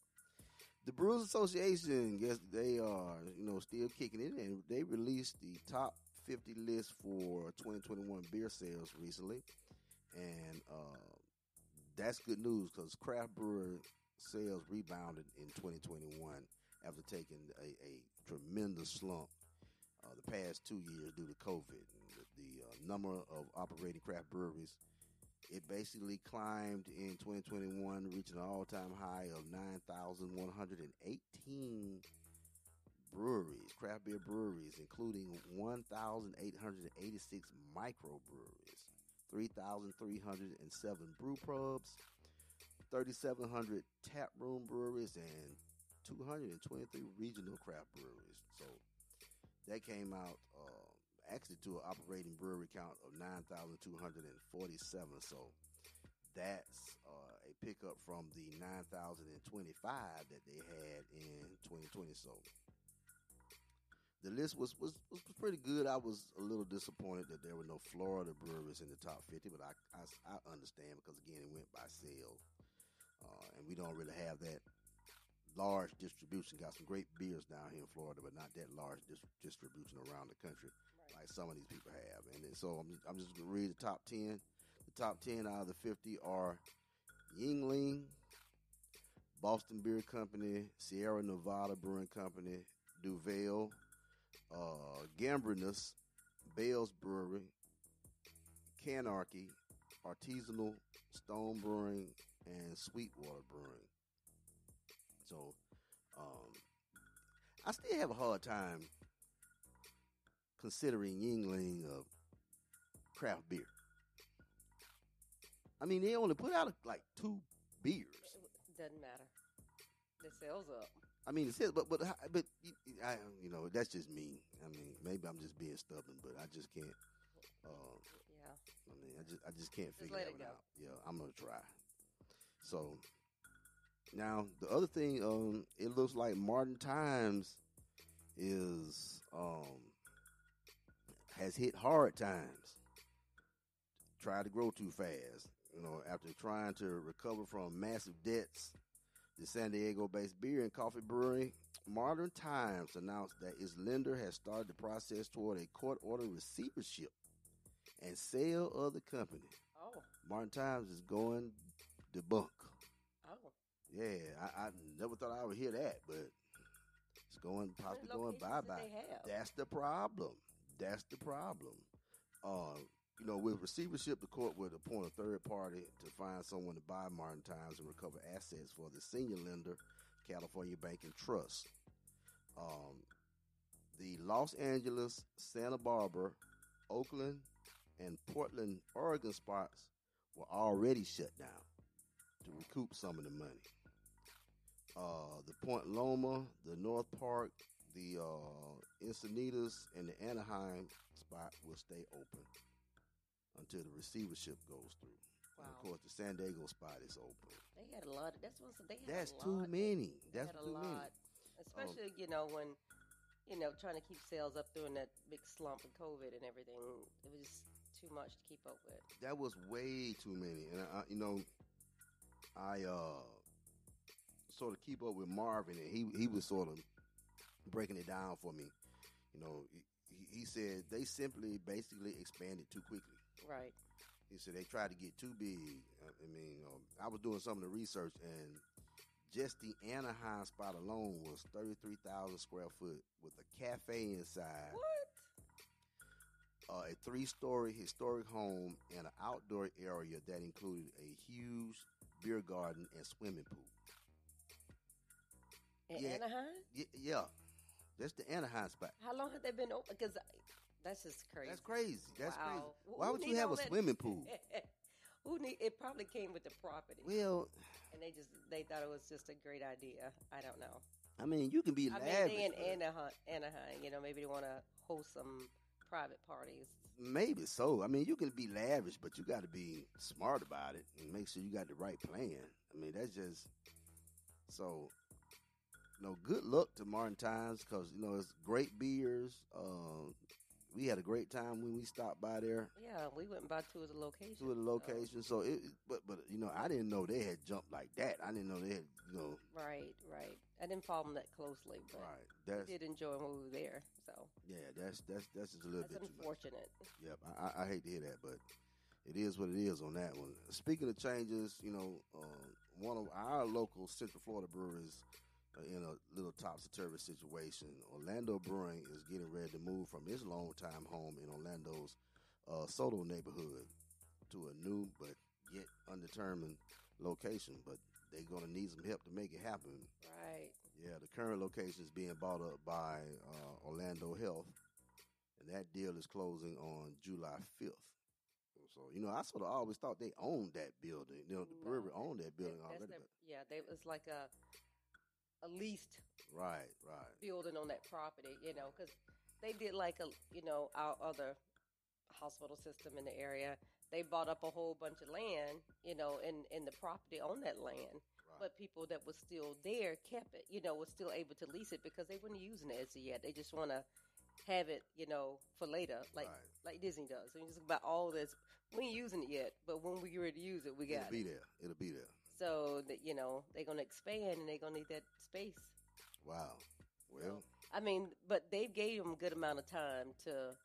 The 0.86 0.94
Brewers 0.94 1.22
Association, 1.24 2.18
yes, 2.20 2.40
they 2.52 2.80
are, 2.80 3.20
you 3.38 3.46
know, 3.46 3.60
still 3.60 3.90
kicking 3.90 4.22
it, 4.22 4.32
and 4.40 4.64
they 4.70 4.82
released 4.84 5.40
the 5.42 5.60
top 5.70 5.94
50 6.26 6.56
list 6.66 6.92
for 7.04 7.52
2021 7.62 8.24
beer 8.32 8.50
sales 8.50 8.94
recently, 8.98 9.44
and 10.16 10.62
uh, 10.72 10.98
that's 11.98 12.20
good 12.20 12.40
news 12.40 12.72
because 12.72 12.96
craft 12.96 13.36
brewer 13.36 13.78
sales 14.18 14.64
rebounded 14.72 15.26
in 15.38 15.48
2021 15.54 16.32
after 16.88 17.02
taking 17.04 17.44
a, 17.62 17.68
a 17.86 17.94
tremendous 18.30 18.90
slump 18.90 19.28
uh, 20.06 20.14
the 20.16 20.32
past 20.32 20.68
two 20.68 20.82
years 20.94 21.12
due 21.18 21.26
to 21.26 21.34
COVID. 21.46 21.74
And 21.74 22.06
the 22.14 22.22
the 22.38 22.62
uh, 22.64 22.68
number 22.88 23.10
of 23.10 23.50
operating 23.58 24.02
craft 24.06 24.30
breweries 24.30 24.74
it 25.52 25.68
basically 25.68 26.20
climbed 26.30 26.86
in 26.98 27.18
2021, 27.18 28.12
reaching 28.14 28.38
an 28.38 28.44
all-time 28.44 28.92
high 29.00 29.26
of 29.36 29.52
9,118 29.52 32.02
breweries, 33.12 33.74
craft 33.80 34.06
beer 34.06 34.20
breweries, 34.28 34.78
including 34.80 35.42
1,886 35.56 37.50
microbreweries, 37.76 38.84
3,307 39.32 41.08
brew 41.20 41.36
pubs, 41.46 41.96
3,700 42.92 43.84
tap 44.14 44.30
room 44.40 44.66
breweries, 44.70 45.16
and 45.16 45.56
223 46.18 46.58
regional 47.20 47.58
craft 47.62 47.90
breweries. 47.94 48.42
So 48.58 48.66
that 49.70 49.86
came 49.86 50.14
out 50.14 50.38
uh, 50.58 50.90
actually 51.34 51.62
to 51.70 51.78
an 51.78 51.86
operating 51.86 52.34
brewery 52.42 52.70
count 52.74 52.98
of 53.06 53.14
9,247. 53.18 53.86
So 55.22 55.38
that's 56.34 56.98
uh, 57.06 57.50
a 57.50 57.54
pickup 57.66 57.98
from 58.06 58.26
the 58.34 58.50
9,025 58.90 59.38
that 60.34 60.44
they 60.46 60.60
had 60.62 61.02
in 61.14 61.46
2020. 61.70 62.14
So 62.18 62.34
the 64.24 64.34
list 64.36 64.60
was, 64.60 64.76
was, 64.82 64.92
was 65.12 65.24
pretty 65.40 65.60
good. 65.64 65.88
I 65.88 65.96
was 65.96 66.28
a 66.36 66.44
little 66.44 66.68
disappointed 66.68 67.32
that 67.32 67.40
there 67.40 67.56
were 67.56 67.68
no 67.68 67.80
Florida 67.80 68.36
breweries 68.36 68.84
in 68.84 68.92
the 68.92 69.00
top 69.00 69.24
50, 69.32 69.48
but 69.48 69.64
I, 69.64 69.72
I, 69.96 70.04
I 70.28 70.36
understand 70.52 71.00
because, 71.00 71.16
again, 71.24 71.40
it 71.40 71.52
went 71.56 71.72
by 71.72 71.88
sale. 71.88 72.36
Uh, 73.24 73.48
and 73.56 73.64
we 73.68 73.76
don't 73.76 73.96
really 73.96 74.16
have 74.28 74.40
that 74.44 74.60
large 75.58 75.92
distribution. 76.00 76.60
Got 76.62 76.74
some 76.74 76.86
great 76.86 77.08
beers 77.18 77.46
down 77.46 77.70
here 77.72 77.82
in 77.82 77.92
Florida, 77.94 78.22
but 78.24 78.36
not 78.36 78.50
that 78.56 78.70
large 78.78 79.02
dis- 79.08 79.24
distribution 79.44 79.98
around 80.10 80.30
the 80.30 80.40
country 80.46 80.70
like 81.20 81.30
some 81.30 81.50
of 81.50 81.56
these 81.56 81.68
people 81.68 81.92
have. 81.92 82.24
And 82.34 82.44
then, 82.44 82.56
so 82.56 82.80
I'm, 82.80 82.98
I'm 83.10 83.18
just 83.18 83.36
going 83.36 83.48
to 83.48 83.54
read 83.54 83.70
the 83.70 83.84
top 83.84 84.02
10. 84.10 84.40
The 84.86 85.02
top 85.02 85.20
10 85.22 85.48
out 85.48 85.62
of 85.62 85.68
the 85.68 85.74
50 85.84 86.18
are 86.26 86.56
Yuengling, 87.40 88.02
Boston 89.42 89.82
Beer 89.84 90.02
Company, 90.12 90.66
Sierra 90.78 91.22
Nevada 91.22 91.76
Brewing 91.76 92.08
Company, 92.14 92.60
Duvel, 93.04 93.70
uh, 94.54 95.06
Gambrinus, 95.20 95.92
Bell's 96.56 96.90
Brewery, 97.02 97.42
Canarchy, 98.86 99.48
Artisanal, 100.06 100.74
Stone 101.14 101.60
Brewing, 101.60 102.08
and 102.46 102.78
Sweetwater 102.78 103.44
Brewing. 103.52 103.99
So, 105.30 105.54
um, 106.18 106.50
I 107.66 107.72
still 107.72 108.00
have 108.00 108.10
a 108.10 108.14
hard 108.16 108.42
time 108.42 108.88
considering 110.60 111.14
Yuengling 111.14 111.86
a 111.86 112.02
craft 113.18 113.48
beer. 113.48 113.60
I 115.82 115.86
mean, 115.86 116.02
they 116.02 116.16
only 116.16 116.36
put 116.36 116.54
out 116.54 116.74
like 116.84 117.02
two 117.20 117.40
beers. 117.84 118.06
Doesn't 118.78 119.00
matter. 119.02 119.28
The 120.24 120.30
sales 120.46 120.66
up. 120.82 120.90
I 121.28 121.32
mean, 121.32 121.48
it 121.50 121.54
says, 121.54 121.72
but 121.72 121.88
but 121.90 122.02
but 122.32 122.44
I, 123.06 123.16
you 123.44 123.52
know, 123.52 123.70
that's 123.70 123.90
just 123.90 124.10
me. 124.10 124.40
I 124.66 124.70
mean, 124.70 124.96
maybe 125.06 125.28
I'm 125.28 125.40
just 125.40 125.58
being 125.60 125.78
stubborn, 125.78 126.16
but 126.24 126.32
I 126.42 126.48
just 126.54 126.74
can't. 126.74 126.88
Uh, 127.66 127.96
Yeah. 128.40 128.56
I 128.90 128.96
mean, 129.04 129.14
I 129.20 129.24
just 129.30 129.42
I 129.48 129.52
just 129.52 129.72
can't 129.72 129.90
Just 130.00 130.00
figure 130.00 130.18
that 130.18 130.28
it 130.28 130.34
one 130.34 130.40
go. 130.40 130.46
out. 130.48 130.60
Yeah, 130.82 130.96
I'm 131.08 131.18
gonna 131.18 131.32
try. 131.38 131.60
So 132.64 132.98
now 134.14 134.46
the 134.62 134.68
other 134.70 134.88
thing, 134.88 135.24
um, 135.24 135.66
it 135.78 135.96
looks 135.96 136.16
like 136.16 136.36
Modern 136.36 136.76
Times 136.76 137.56
is 138.38 139.22
um 139.34 139.68
has 141.40 141.56
hit 141.56 141.76
hard 141.76 142.16
times. 142.16 142.74
Tried 144.22 144.44
to 144.44 144.50
grow 144.50 144.72
too 144.72 144.92
fast. 144.92 145.48
You 145.76 145.82
know, 145.82 146.02
after 146.12 146.30
trying 146.40 146.74
to 146.76 147.02
recover 147.06 147.46
from 147.46 147.80
massive 147.80 148.16
debts, 148.26 148.74
the 149.40 149.48
San 149.48 149.72
Diego-based 149.72 150.42
beer 150.42 150.64
and 150.64 150.74
coffee 150.74 151.00
brewery 151.02 151.54
Modern 151.88 152.30
Times 152.32 152.96
announced 152.96 153.36
that 153.42 153.54
its 153.60 153.74
lender 153.78 154.16
has 154.16 154.36
started 154.36 154.68
the 154.68 154.74
process 154.74 155.28
toward 155.28 155.58
a 155.58 155.68
court-ordered 155.74 156.30
receivership 156.34 157.12
and 158.02 158.18
sale 158.18 158.72
of 158.76 158.94
the 158.94 159.02
company. 159.02 159.50
Oh. 159.82 160.02
Modern 160.30 160.50
Times 160.50 160.90
is 160.90 161.02
going 161.02 161.52
to 162.14 162.22
debunk. 162.22 162.50
Yeah, 163.96 164.22
I, 164.42 164.68
I 164.68 164.70
never 165.00 165.16
thought 165.16 165.38
I 165.42 165.46
would 165.46 165.58
hear 165.58 165.72
that, 165.72 165.98
but 166.08 166.30
it's 167.28 167.38
going 167.44 167.72
possibly 167.82 168.08
going 168.14 168.34
bye 168.40 168.62
bye. 168.62 168.82
That's 169.28 169.52
the 169.52 169.66
problem. 169.66 170.32
That's 170.80 171.04
the 171.10 171.18
problem. 171.18 171.74
Uh, 172.44 172.80
you 173.20 173.28
know, 173.28 173.38
with 173.38 173.62
receivership, 173.62 174.22
the 174.22 174.28
court 174.28 174.58
would 174.58 174.72
appoint 174.74 175.08
a 175.08 175.22
third 175.22 175.44
party 175.44 175.82
to 176.04 176.10
find 176.18 176.46
someone 176.46 176.76
to 176.76 176.82
buy 176.88 177.08
Modern 177.12 177.42
Times 177.42 177.80
and 177.80 177.88
recover 177.88 178.20
assets 178.36 178.72
for 178.76 178.88
the 178.94 179.02
senior 179.02 179.36
lender 179.38 179.76
California 180.30 180.76
Bank 180.82 181.00
and 181.04 181.14
Trust. 181.18 181.68
Um, 182.58 182.96
the 184.00 184.18
Los 184.24 184.54
Angeles, 184.54 185.26
Santa 185.36 185.78
Barbara, 185.78 186.30
Oakland, 186.90 187.40
and 188.00 188.18
Portland, 188.34 188.78
Oregon 188.96 189.34
spots 189.34 189.86
were 190.38 190.46
already 190.54 191.04
shut 191.04 191.36
down 191.38 191.50
to 192.46 192.52
recoup 192.58 192.94
some 192.96 193.18
of 193.18 193.26
the 193.26 193.30
money. 193.32 193.60
Uh, 194.98 195.40
the 195.48 195.54
Point 195.66 195.88
Loma, 195.88 196.44
the 196.66 196.76
North 196.76 197.08
Park, 197.20 197.52
the 197.96 198.20
uh, 198.20 199.06
Encinitas, 199.06 199.86
and 199.98 200.10
the 200.10 200.16
Anaheim 200.22 200.88
spot 201.14 201.54
will 201.66 201.78
stay 201.78 202.04
open 202.14 202.46
until 203.58 203.82
the 203.84 203.92
receivership 203.96 204.58
goes 204.68 204.96
through. 205.00 205.20
And 205.60 205.68
of 205.68 205.78
course, 205.84 206.00
the 206.04 206.10
San 206.12 206.36
Diego 206.36 206.66
spot 206.68 207.00
is 207.06 207.18
open. 207.20 207.52
They 207.76 207.88
had 207.96 208.08
a 208.08 208.14
lot. 208.14 208.36
Of, 208.36 208.42
that's 208.42 208.60
one. 208.60 208.72
They 208.88 208.96
had 208.96 209.08
That's 209.08 209.32
too 209.32 209.60
lot. 209.60 209.72
many. 209.72 210.16
They 210.32 210.40
That's 210.40 210.56
too 210.56 210.76
many. 210.76 211.00
Um, 211.00 211.12
especially 211.60 212.12
you 212.16 212.28
know 212.28 212.48
when 212.48 212.68
you 213.48 213.60
know 213.60 213.72
trying 213.80 213.96
to 213.96 214.04
keep 214.08 214.20
sales 214.30 214.56
up 214.56 214.68
during 214.76 214.94
that 214.96 215.08
big 215.30 215.40
slump 215.44 215.84
of 215.84 215.92
COVID 216.00 216.32
and 216.32 216.44
everything. 216.48 216.80
It 217.24 217.32
was 217.32 217.48
just 217.48 217.64
too 218.00 218.08
much 218.16 218.36
to 218.40 218.44
keep 218.48 218.60
up 218.68 218.80
with. 218.88 219.04
That 219.22 219.38
was 219.38 219.52
way 219.68 220.16
too 220.16 220.36
many, 220.36 220.72
and 220.72 220.82
I, 220.84 221.04
you 221.10 221.20
know, 221.20 221.44
I 222.56 222.84
uh 222.88 223.20
sort 224.60 224.74
of 224.74 224.86
keep 224.86 225.02
up 225.02 225.16
with 225.16 225.30
Marvin, 225.30 225.76
and 225.80 225.88
he 225.90 226.06
he 226.20 226.28
was 226.28 226.44
sort 226.46 226.68
of 226.68 226.76
breaking 227.72 227.98
it 227.98 228.08
down 228.08 228.36
for 228.42 228.52
me. 228.52 228.66
You 229.34 229.40
know, 229.42 229.64
he, 230.12 230.40
he 230.40 230.46
said 230.46 230.84
they 230.92 231.06
simply 231.06 231.60
basically 231.66 232.14
expanded 232.20 232.66
too 232.72 232.82
quickly. 232.82 233.16
Right. 233.50 233.72
He 234.30 234.38
said 234.38 234.54
they 234.54 234.64
tried 234.66 234.92
to 234.92 234.98
get 234.98 235.18
too 235.18 235.32
big. 235.40 235.58
I 236.06 236.28
mean, 236.36 236.60
um, 236.68 236.82
I 237.04 237.08
was 237.08 237.22
doing 237.22 237.40
some 237.40 237.58
of 237.58 237.62
the 237.64 237.70
research, 237.70 238.14
and 238.22 238.52
just 239.34 239.56
the 239.62 239.74
Anaheim 239.90 240.46
spot 240.46 240.76
alone 240.76 241.16
was 241.24 241.46
thirty 241.56 241.76
three 241.82 241.98
thousand 242.06 242.38
square 242.40 242.68
foot 242.80 243.02
with 243.24 243.34
a 243.40 243.64
cafe 243.64 244.04
inside, 244.20 244.74
What? 244.74 245.08
uh, 246.70 246.92
a 246.92 246.96
three 247.10 247.26
story 247.26 247.74
historic 247.74 248.28
home, 248.28 248.76
and 248.96 249.08
an 249.08 249.14
outdoor 249.24 249.70
area 249.82 250.18
that 250.28 250.42
included 250.44 250.92
a 251.00 251.32
huge 251.32 251.78
beer 252.24 252.42
garden 252.42 252.86
and 252.96 253.06
swimming 253.06 253.46
pool. 253.50 253.66
In 255.90 256.04
Yeah. 256.04 256.10
Anaheim? 256.10 256.54
Y- 256.76 256.86
yeah, 256.94 257.26
that's 257.98 258.14
the 258.14 258.30
Anaheim 258.30 258.70
spot. 258.70 258.94
How 259.04 259.14
long 259.16 259.32
have 259.34 259.42
they 259.42 259.52
been 259.52 259.72
open? 259.72 259.96
Because 259.98 260.16
that's 260.84 261.04
just 261.04 261.26
crazy. 261.34 261.50
That's 261.50 261.62
crazy. 261.62 262.00
That's 262.18 262.36
Wow. 262.38 262.46
crazy. 262.86 262.98
Why 262.98 263.06
who 263.08 263.12
would 263.14 263.26
you 263.26 263.36
have 263.38 263.52
a 263.52 263.56
that- 263.56 263.68
swimming 263.68 263.96
pool? 263.96 264.26
Who 265.26 265.38
need? 265.38 265.58
It 265.60 265.78
probably 265.78 266.06
came 266.06 266.32
with 266.32 266.44
the 266.44 266.50
property, 266.62 267.04
Well, 267.06 267.50
and 267.92 268.02
they 268.02 268.10
just 268.12 268.30
they 268.50 268.64
thought 268.64 268.82
it 268.82 268.90
was 268.90 269.02
just 269.10 269.28
a 269.30 269.36
great 269.36 269.62
idea. 269.62 270.12
I 270.32 270.42
don't 270.42 270.58
know. 270.60 270.82
I 271.20 271.26
mean, 271.26 271.52
you 271.52 271.62
can 271.62 271.74
be 271.74 271.90
I 271.92 272.00
mean, 272.00 272.08
lavish. 272.08 272.32
they 272.38 272.46
in 272.46 272.54
Anaheim, 272.54 273.12
Anaheim. 273.28 273.84
You 273.84 273.92
know, 273.92 274.00
maybe 274.02 274.22
they 274.22 274.28
want 274.28 274.46
to 274.46 274.62
host 274.88 275.14
some 275.14 275.50
private 275.90 276.20
parties. 276.26 276.68
Maybe 276.98 277.46
so. 277.46 277.84
I 277.84 277.88
mean, 277.88 278.06
you 278.06 278.16
can 278.16 278.30
be 278.30 278.48
lavish, 278.48 278.98
but 278.98 279.18
you 279.18 279.26
got 279.26 279.42
to 279.42 279.48
be 279.50 279.86
smart 280.00 280.42
about 280.42 280.76
it 280.76 280.86
and 280.98 281.12
make 281.12 281.28
sure 281.28 281.44
you 281.44 281.50
got 281.52 281.68
the 281.68 281.76
right 281.76 282.00
plan. 282.00 282.40
I 282.74 282.78
mean, 282.80 282.94
that's 282.96 283.14
just 283.14 283.46
so. 284.48 284.90
You 286.00 286.08
know, 286.08 286.16
good 286.24 286.46
luck 286.46 286.70
to 286.78 286.86
Modern 286.86 287.16
Times 287.16 287.64
because 287.68 287.92
you 287.94 288.02
know 288.02 288.16
it's 288.16 288.32
great 288.46 288.78
beers. 288.80 289.34
Uh, 289.54 290.12
we 290.74 290.86
had 290.86 290.98
a 290.98 291.02
great 291.02 291.30
time 291.30 291.60
when 291.62 291.74
we 291.74 291.84
stopped 291.84 292.22
by 292.22 292.40
there 292.40 292.70
Yeah, 292.80 293.08
we 293.18 293.26
went 293.26 293.50
by 293.50 293.62
two 293.74 293.82
of 293.84 293.90
the 293.92 294.00
locations. 294.00 294.38
to 294.40 294.54
the 294.54 295.20
so- 295.22 295.22
So 295.22 295.42
it, 295.42 295.60
but 295.90 296.00
but 296.08 296.20
you 296.30 296.38
know, 296.38 296.52
I 296.56 296.68
didn't 296.70 296.90
know 296.90 297.06
they 297.06 297.24
had 297.24 297.44
jumped 297.44 297.72
like 297.72 297.90
that. 297.98 298.16
I 298.24 298.32
didn't 298.32 298.48
know 298.48 298.60
they 298.62 298.76
had 298.76 298.86
you 299.12 299.18
know 299.20 299.38
Right, 299.54 299.84
right. 300.10 300.38
I 300.62 300.68
didn't 300.68 300.86
follow 300.86 301.04
them 301.04 301.16
that 301.16 301.28
closely, 301.36 301.80
but 301.92 302.00
right. 302.02 302.28
we 302.48 302.54
That's 302.54 302.68
did 302.70 302.82
enjoy 302.84 303.18
when 303.18 303.38
we 303.38 303.44
were 303.46 303.52
there. 303.52 303.82
So 304.06 304.14
yeah. 304.48 304.56
That's 304.78 305.02
that's 305.02 305.28
that's 305.36 305.52
just 305.52 305.64
a 305.66 305.68
little 305.68 305.82
that's 305.82 305.94
bit 305.94 306.02
unfortunate. 306.18 306.70
Yep, 307.04 307.18
I, 307.38 307.44
I, 307.44 307.64
I 307.64 307.68
hate 307.68 307.84
to 307.84 307.90
hear 307.90 308.02
that, 308.02 308.22
but 308.24 308.38
it 309.10 309.18
is 309.20 309.38
what 309.38 309.50
it 309.50 309.58
is 309.58 309.82
on 309.82 309.96
that 309.96 310.16
one. 310.16 310.32
Speaking 310.50 310.88
of 310.88 310.98
changes, 310.98 311.58
you 311.62 311.72
know, 311.72 312.00
uh, 312.16 312.48
one 312.80 312.96
of 312.96 313.10
our 313.16 313.44
local 313.46 313.88
Central 313.88 314.22
Florida 314.24 314.48
breweries 314.54 314.96
in 315.68 315.84
a 315.84 315.94
little 316.16 316.32
topsy 316.32 316.70
turvy 316.76 316.98
situation. 316.98 317.68
Orlando 317.94 318.40
Brewing 318.40 318.82
is 318.96 319.04
getting 319.04 319.32
ready 319.32 319.50
to 319.52 319.60
move 319.60 319.90
from 319.90 320.02
its 320.08 320.24
longtime 320.24 320.86
home 320.88 321.16
in 321.22 321.30
Orlando's 321.30 321.96
uh, 322.50 322.66
SoDo 322.66 323.06
neighborhood 323.06 323.66
to 324.32 324.50
a 324.50 324.68
new 324.68 324.88
but 325.00 325.16
yet 325.54 325.66
undetermined 325.92 326.56
location. 327.00 327.56
But 327.66 327.78
they're 328.12 328.22
going 328.30 328.46
to 328.46 328.52
need 328.52 328.72
some 328.72 328.84
help 328.88 329.04
to 329.04 329.12
make 329.12 329.34
it 329.34 329.42
happen. 329.44 329.72
Right. 330.24 330.50
Yeah, 330.82 330.96
the 331.02 331.08
current 331.14 331.42
location 331.42 331.84
is 331.84 331.90
being 331.92 332.16
bought 332.22 332.42
up 332.42 332.60
by 332.66 333.00
uh, 333.28 333.68
Orlando 333.68 334.16
Health, 334.16 334.48
and 335.42 335.54
that 335.54 335.72
deal 335.74 335.98
is 335.98 336.08
closing 336.08 336.56
on 336.58 336.94
July 337.04 337.36
fifth. 337.60 337.76
So 338.74 338.82
you 338.94 339.02
know, 339.02 339.10
I 339.10 339.24
sort 339.24 339.44
of 339.44 339.50
always 339.50 339.76
thought 339.78 340.00
they 340.00 340.12
owned 340.18 340.52
that 340.54 340.72
building. 340.82 341.20
You 341.28 341.36
know, 341.36 341.44
the 341.44 341.58
brewery 341.66 341.92
owned 341.94 342.20
that 342.22 342.38
building 342.38 342.60
That- 342.60 342.68
already. 342.80 342.86
their- 342.88 343.12
yeah, 343.28 343.44
they 343.50 343.58
it 343.58 343.66
was 343.70 343.86
like 343.86 344.08
a 344.08 344.30
a 345.44 345.48
leased 345.48 346.00
but- 346.34 346.42
right, 346.42 346.70
right, 346.88 347.14
building 347.22 347.58
on 347.58 347.68
that 347.68 347.82
property, 347.90 348.36
you 348.46 348.54
know, 348.54 348.70
because 348.76 348.92
they 349.42 349.54
did 349.54 349.74
like 349.74 349.96
a, 350.00 350.08
you 350.36 350.44
know, 350.46 350.70
our 350.76 350.96
other 351.04 351.36
hospital 352.20 352.58
system 352.58 352.94
in 352.98 353.06
the 353.06 353.18
area. 353.18 353.56
They 353.92 354.04
bought 354.04 354.28
up 354.28 354.44
a 354.44 354.50
whole 354.50 354.78
bunch 354.80 355.02
of 355.02 355.10
land, 355.10 355.60
you 355.84 355.96
know, 355.96 356.20
and 356.26 356.46
in 356.52 356.66
the 356.66 356.72
property 356.80 357.20
on 357.22 357.42
that 357.42 357.64
land. 357.64 357.96
right. 357.96 358.40
But 358.40 358.58
people 358.58 358.86
that 358.90 359.00
was 359.08 359.16
still 359.16 359.56
there 359.64 359.96
kept 360.12 360.36
it, 360.36 360.46
you 360.52 360.62
know, 360.62 360.76
was 360.76 360.90
still 360.90 361.12
able 361.12 361.36
to 361.36 361.48
lease 361.52 361.72
it 361.72 361.82
because 361.84 362.06
they 362.08 362.18
weren't 362.22 362.40
using 362.40 362.70
it 362.70 362.78
as 362.88 362.96
yet. 362.96 363.24
They 363.24 363.32
just 363.32 363.54
want 363.54 363.72
to 363.72 363.82
have 364.48 364.70
it, 364.70 364.84
you 364.96 365.08
know, 365.08 365.40
for 365.58 365.66
later, 365.68 366.00
like 366.16 366.28
Right. 366.28 366.74
like 366.74 366.82
Disney 366.82 367.08
does. 367.08 367.34
And 367.34 367.44
you 367.44 367.50
just 367.50 367.66
about 367.66 367.82
all 367.84 368.12
this, 368.12 368.36
we 368.76 368.84
ain't 368.86 368.94
using 368.94 369.24
it 369.24 369.30
yet, 369.30 369.54
but 369.66 369.84
when 369.84 370.02
we 370.02 370.10
get 370.10 370.20
ready 370.20 370.32
to 370.34 370.40
use 370.46 370.66
it, 370.66 370.78
we 370.78 370.86
got 370.86 371.08
It'll 371.08 371.12
be 371.12 371.22
it. 371.22 371.26
there. 371.26 371.42
It'll 371.64 371.76
be 371.80 371.92
there. 371.92 372.08
So 372.40 372.82
that 372.88 373.00
you 373.04 373.14
know 373.14 373.44
they're 373.54 373.66
gonna 373.66 373.82
expand 373.82 374.40
and 374.40 374.48
they're 374.48 374.58
gonna 374.58 374.76
need 374.76 374.88
that 374.90 375.04
space. 375.22 375.60
Wow. 376.26 376.54
Well, 377.12 377.42
I 377.74 377.80
mean, 377.80 378.08
but 378.28 378.44
they 378.52 378.68
gave 378.68 379.04
them 379.04 379.14
a 379.14 379.16
good 379.16 379.34
amount 379.34 379.60
of 379.60 379.70
time 379.70 380.08
to. 380.26 380.56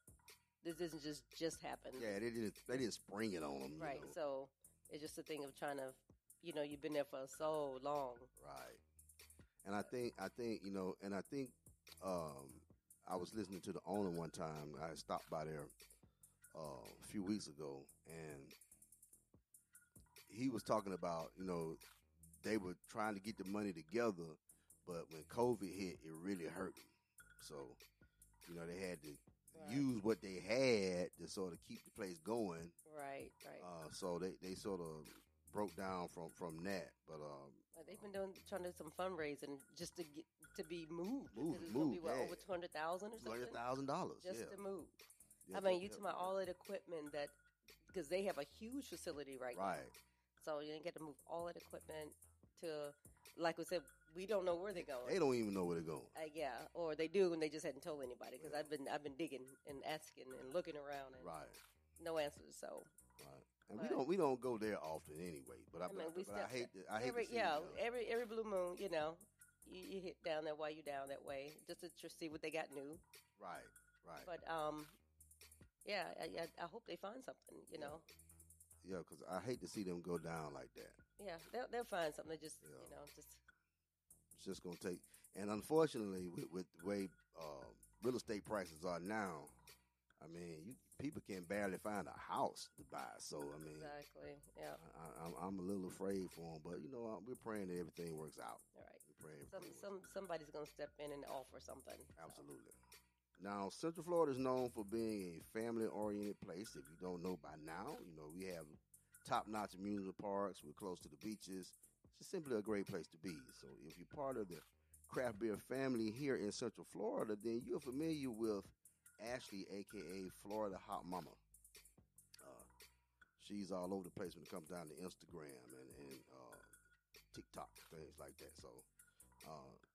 This 0.64 0.76
doesn't 0.76 1.02
just 1.02 1.22
just 1.38 1.62
happen, 1.62 1.92
yeah, 2.00 2.14
they 2.14 2.30
didn't. 2.30 2.54
They 2.68 2.78
didn't 2.78 2.94
spring 2.94 3.32
it 3.34 3.42
on 3.42 3.60
them. 3.60 3.72
right? 3.78 4.00
Know. 4.00 4.08
So 4.14 4.48
it's 4.90 5.02
just 5.02 5.18
a 5.18 5.22
thing 5.22 5.44
of 5.44 5.54
trying 5.58 5.76
to, 5.76 5.92
you 6.42 6.54
know, 6.54 6.62
you've 6.62 6.80
been 6.80 6.94
there 6.94 7.04
for 7.04 7.18
so 7.38 7.78
long. 7.82 8.12
Right. 8.42 8.78
And 9.66 9.74
I 9.74 9.82
think 9.82 10.14
I 10.18 10.28
think 10.28 10.60
you 10.64 10.70
know, 10.70 10.94
and 11.02 11.14
I 11.14 11.20
think 11.20 11.50
um, 12.02 12.48
I 13.06 13.16
was 13.16 13.34
listening 13.34 13.60
to 13.62 13.72
the 13.72 13.80
owner 13.86 14.10
one 14.10 14.30
time. 14.30 14.72
I 14.82 14.94
stopped 14.94 15.28
by 15.28 15.44
there 15.44 15.66
uh, 16.56 16.84
a 17.02 17.06
few 17.08 17.22
weeks 17.22 17.46
ago, 17.48 17.82
and 18.06 18.40
he 20.34 20.48
was 20.48 20.62
talking 20.62 20.92
about 20.92 21.30
you 21.38 21.44
know 21.44 21.76
they 22.44 22.56
were 22.56 22.74
trying 22.90 23.14
to 23.14 23.20
get 23.20 23.38
the 23.38 23.44
money 23.44 23.72
together, 23.72 24.36
but 24.86 25.04
when 25.10 25.22
COVID 25.28 25.72
hit, 25.72 25.98
it 26.04 26.12
really 26.22 26.44
hurt 26.44 26.74
them. 26.74 26.84
So 27.40 27.54
you 28.48 28.54
know 28.56 28.66
they 28.66 28.86
had 28.86 29.00
to 29.02 29.08
Right. 29.54 29.76
use 29.76 30.02
what 30.02 30.20
they 30.20 30.42
had 30.42 31.14
to 31.22 31.30
sort 31.30 31.52
of 31.52 31.58
keep 31.68 31.84
the 31.84 31.90
place 31.92 32.18
going. 32.18 32.72
Right, 32.96 33.30
right. 33.46 33.62
Uh, 33.62 33.88
so 33.92 34.18
they, 34.18 34.32
they 34.42 34.54
sort 34.56 34.80
of 34.80 35.06
broke 35.52 35.76
down 35.76 36.08
from 36.08 36.30
from 36.34 36.64
that, 36.64 36.90
but 37.06 37.22
um, 37.22 37.54
they've 37.86 38.00
been 38.02 38.10
doing 38.10 38.34
trying 38.48 38.64
to 38.64 38.70
do 38.70 38.74
some 38.76 38.90
fundraising 38.98 39.58
just 39.78 39.96
to 39.96 40.02
get 40.02 40.24
to 40.56 40.64
be 40.64 40.86
moved. 40.90 41.30
Move, 41.36 41.54
it's 41.62 41.72
gonna 41.72 41.86
be 41.86 41.94
move, 41.94 42.02
what, 42.02 42.16
yeah. 42.16 42.22
over 42.24 42.34
two 42.34 42.50
hundred 42.50 42.72
thousand 42.72 43.12
or 43.12 43.18
two 43.22 43.30
hundred 43.30 43.46
something 43.46 43.62
thousand 43.62 43.86
dollars. 43.86 44.18
just 44.24 44.40
yeah. 44.40 44.56
to 44.56 44.62
move. 44.62 44.86
Yeah, 45.46 45.58
I 45.58 45.60
mean, 45.60 45.80
you 45.80 45.88
talking 45.88 46.02
about 46.04 46.18
them. 46.18 46.26
all 46.26 46.36
that 46.36 46.48
equipment 46.48 47.12
that 47.12 47.28
because 47.86 48.08
they 48.08 48.24
have 48.24 48.38
a 48.38 48.46
huge 48.58 48.86
facility 48.86 49.38
right, 49.40 49.56
now. 49.56 49.78
right. 49.78 49.94
So 50.44 50.60
you 50.60 50.72
didn't 50.72 50.84
get 50.84 50.94
to 50.94 51.02
move 51.02 51.16
all 51.28 51.46
that 51.46 51.56
equipment 51.56 52.12
to, 52.60 52.92
like 53.38 53.56
we 53.56 53.64
said, 53.64 53.80
we 54.14 54.26
don't 54.26 54.44
know 54.44 54.54
where 54.54 54.72
they're 54.72 54.84
going. 54.86 55.08
They 55.08 55.18
don't 55.18 55.34
even 55.34 55.54
know 55.54 55.64
where 55.64 55.76
they're 55.76 55.88
going. 55.88 56.06
Uh, 56.16 56.28
yeah, 56.34 56.68
or 56.74 56.94
they 56.94 57.08
do 57.08 57.32
and 57.32 57.42
they 57.42 57.48
just 57.48 57.64
hadn't 57.64 57.82
told 57.82 58.02
anybody 58.02 58.36
because 58.38 58.54
I've 58.54 58.70
been 58.70 58.86
I've 58.92 59.02
been 59.02 59.16
digging 59.18 59.42
and 59.68 59.78
asking 59.88 60.24
and 60.38 60.52
looking 60.54 60.76
around 60.76 61.16
and 61.16 61.24
Right, 61.24 61.50
no 62.04 62.18
answers. 62.18 62.54
So 62.60 62.84
right. 63.20 63.44
And 63.70 63.80
we 63.80 63.88
don't 63.88 64.06
we 64.06 64.16
don't 64.16 64.40
go 64.40 64.58
there 64.58 64.78
often 64.78 65.16
anyway. 65.18 65.64
But 65.72 65.82
I, 65.82 65.86
I 65.86 65.88
mean, 65.88 65.96
but, 66.04 66.16
we 66.16 66.22
but 66.24 66.36
I 66.36 66.52
hate 66.52 66.70
to, 66.74 66.80
I 66.92 66.98
hate 67.00 67.08
every 67.08 67.28
yeah 67.32 67.58
every 67.80 68.06
every 68.06 68.26
blue 68.26 68.44
moon, 68.44 68.76
you 68.78 68.90
know, 68.90 69.16
you, 69.66 69.96
you 69.96 70.00
hit 70.00 70.22
down 70.22 70.44
there 70.44 70.54
while 70.54 70.70
you 70.70 70.82
down 70.82 71.08
that 71.08 71.24
way 71.24 71.52
just 71.66 71.80
to 71.80 71.88
tr- 71.98 72.12
see 72.12 72.28
what 72.28 72.42
they 72.42 72.50
got 72.50 72.70
new. 72.74 72.98
right, 73.40 73.66
right. 74.06 74.22
But 74.26 74.44
um, 74.52 74.84
yeah, 75.86 76.04
I, 76.20 76.24
I, 76.24 76.64
I 76.64 76.66
hope 76.70 76.84
they 76.86 76.96
find 76.96 77.24
something. 77.24 77.58
You 77.72 77.80
know, 77.80 78.00
yeah, 78.88 78.98
because 78.98 79.22
I 79.30 79.40
hate 79.40 79.60
to 79.60 79.68
see 79.68 79.82
them 79.82 80.00
go 80.02 80.18
down 80.18 80.54
like 80.54 80.72
that. 80.74 80.92
yeah, 81.24 81.36
they'll 81.52 81.66
they'll 81.70 81.84
find 81.84 82.14
something. 82.14 82.30
They 82.30 82.42
just 82.42 82.58
Yeah. 82.62 82.84
you 82.84 82.90
know 82.90 83.02
just 83.14 83.28
It's 84.36 84.44
just 84.44 84.62
gonna 84.62 84.76
take. 84.76 85.00
And 85.36 85.50
unfortunately, 85.50 86.28
with, 86.28 86.46
with 86.52 86.66
the 86.78 86.86
way 86.86 87.08
uh, 87.38 87.66
real 88.02 88.16
estate 88.16 88.44
prices 88.44 88.84
are 88.84 89.00
now, 89.00 89.50
I 90.22 90.28
mean, 90.28 90.62
you 90.64 90.74
people 91.00 91.22
can 91.26 91.42
barely 91.42 91.76
find 91.78 92.06
a 92.06 92.18
house 92.18 92.68
to 92.76 92.82
buy. 92.90 93.10
So 93.18 93.38
I 93.42 93.58
mean, 93.58 93.74
exactly 93.74 94.38
yeah. 94.56 94.78
I, 94.94 95.26
I'm, 95.26 95.34
I'm 95.42 95.58
a 95.58 95.62
little 95.62 95.88
afraid 95.88 96.30
for 96.30 96.54
them, 96.54 96.60
but 96.62 96.78
you 96.80 96.90
know, 96.92 97.04
uh, 97.04 97.20
we're 97.26 97.40
praying 97.42 97.68
that 97.68 97.78
everything 97.78 98.16
works 98.16 98.38
out. 98.38 98.62
All 98.78 98.86
right. 98.86 99.00
We're 99.08 99.28
pray 99.28 99.38
some 99.50 99.66
some 99.80 99.96
somebody's 100.12 100.50
gonna 100.54 100.70
step 100.70 100.90
in 101.02 101.10
and 101.10 101.24
offer 101.26 101.58
something. 101.58 101.98
So, 102.14 102.22
Absolutely. 102.24 102.72
Now, 103.42 103.68
Central 103.70 104.04
Florida 104.04 104.32
is 104.32 104.38
known 104.38 104.70
for 104.70 104.84
being 104.84 105.40
a 105.40 105.58
family-oriented 105.58 106.40
place. 106.40 106.76
If 106.76 106.84
you 106.88 106.96
don't 107.00 107.22
know 107.22 107.38
by 107.42 107.56
now, 107.66 107.96
you 108.00 108.16
know 108.16 108.30
we 108.34 108.46
have 108.46 108.64
top-notch 109.28 109.74
amusement 109.74 110.16
parks. 110.18 110.62
We're 110.64 110.72
close 110.72 111.00
to 111.00 111.08
the 111.08 111.16
beaches. 111.16 111.72
It's 112.04 112.18
just 112.18 112.30
simply 112.30 112.56
a 112.56 112.62
great 112.62 112.86
place 112.86 113.06
to 113.08 113.18
be. 113.18 113.34
So, 113.60 113.68
if 113.86 113.98
you're 113.98 114.06
part 114.14 114.36
of 114.36 114.48
the 114.48 114.60
craft 115.08 115.40
beer 115.40 115.56
family 115.56 116.10
here 116.10 116.36
in 116.36 116.52
Central 116.52 116.86
Florida, 116.90 117.36
then 117.42 117.62
you're 117.66 117.80
familiar 117.80 118.30
with 118.30 118.64
Ashley, 119.32 119.66
aka 119.70 120.30
Florida 120.42 120.78
Hot 120.88 121.04
Mama. 121.06 121.30
Uh, 122.40 122.64
she's 123.46 123.70
all 123.72 123.92
over 123.92 124.04
the 124.04 124.10
place 124.10 124.34
when 124.34 124.44
it 124.44 124.50
comes 124.50 124.68
down 124.68 124.88
to 124.88 124.94
Instagram 124.94 125.60
and 125.68 125.88
and 126.08 126.18
uh, 126.32 126.56
TikTok 127.34 127.68
things 127.90 128.14
like 128.18 128.36
that. 128.38 128.54
So. 128.60 128.68
Uh, 129.46 129.93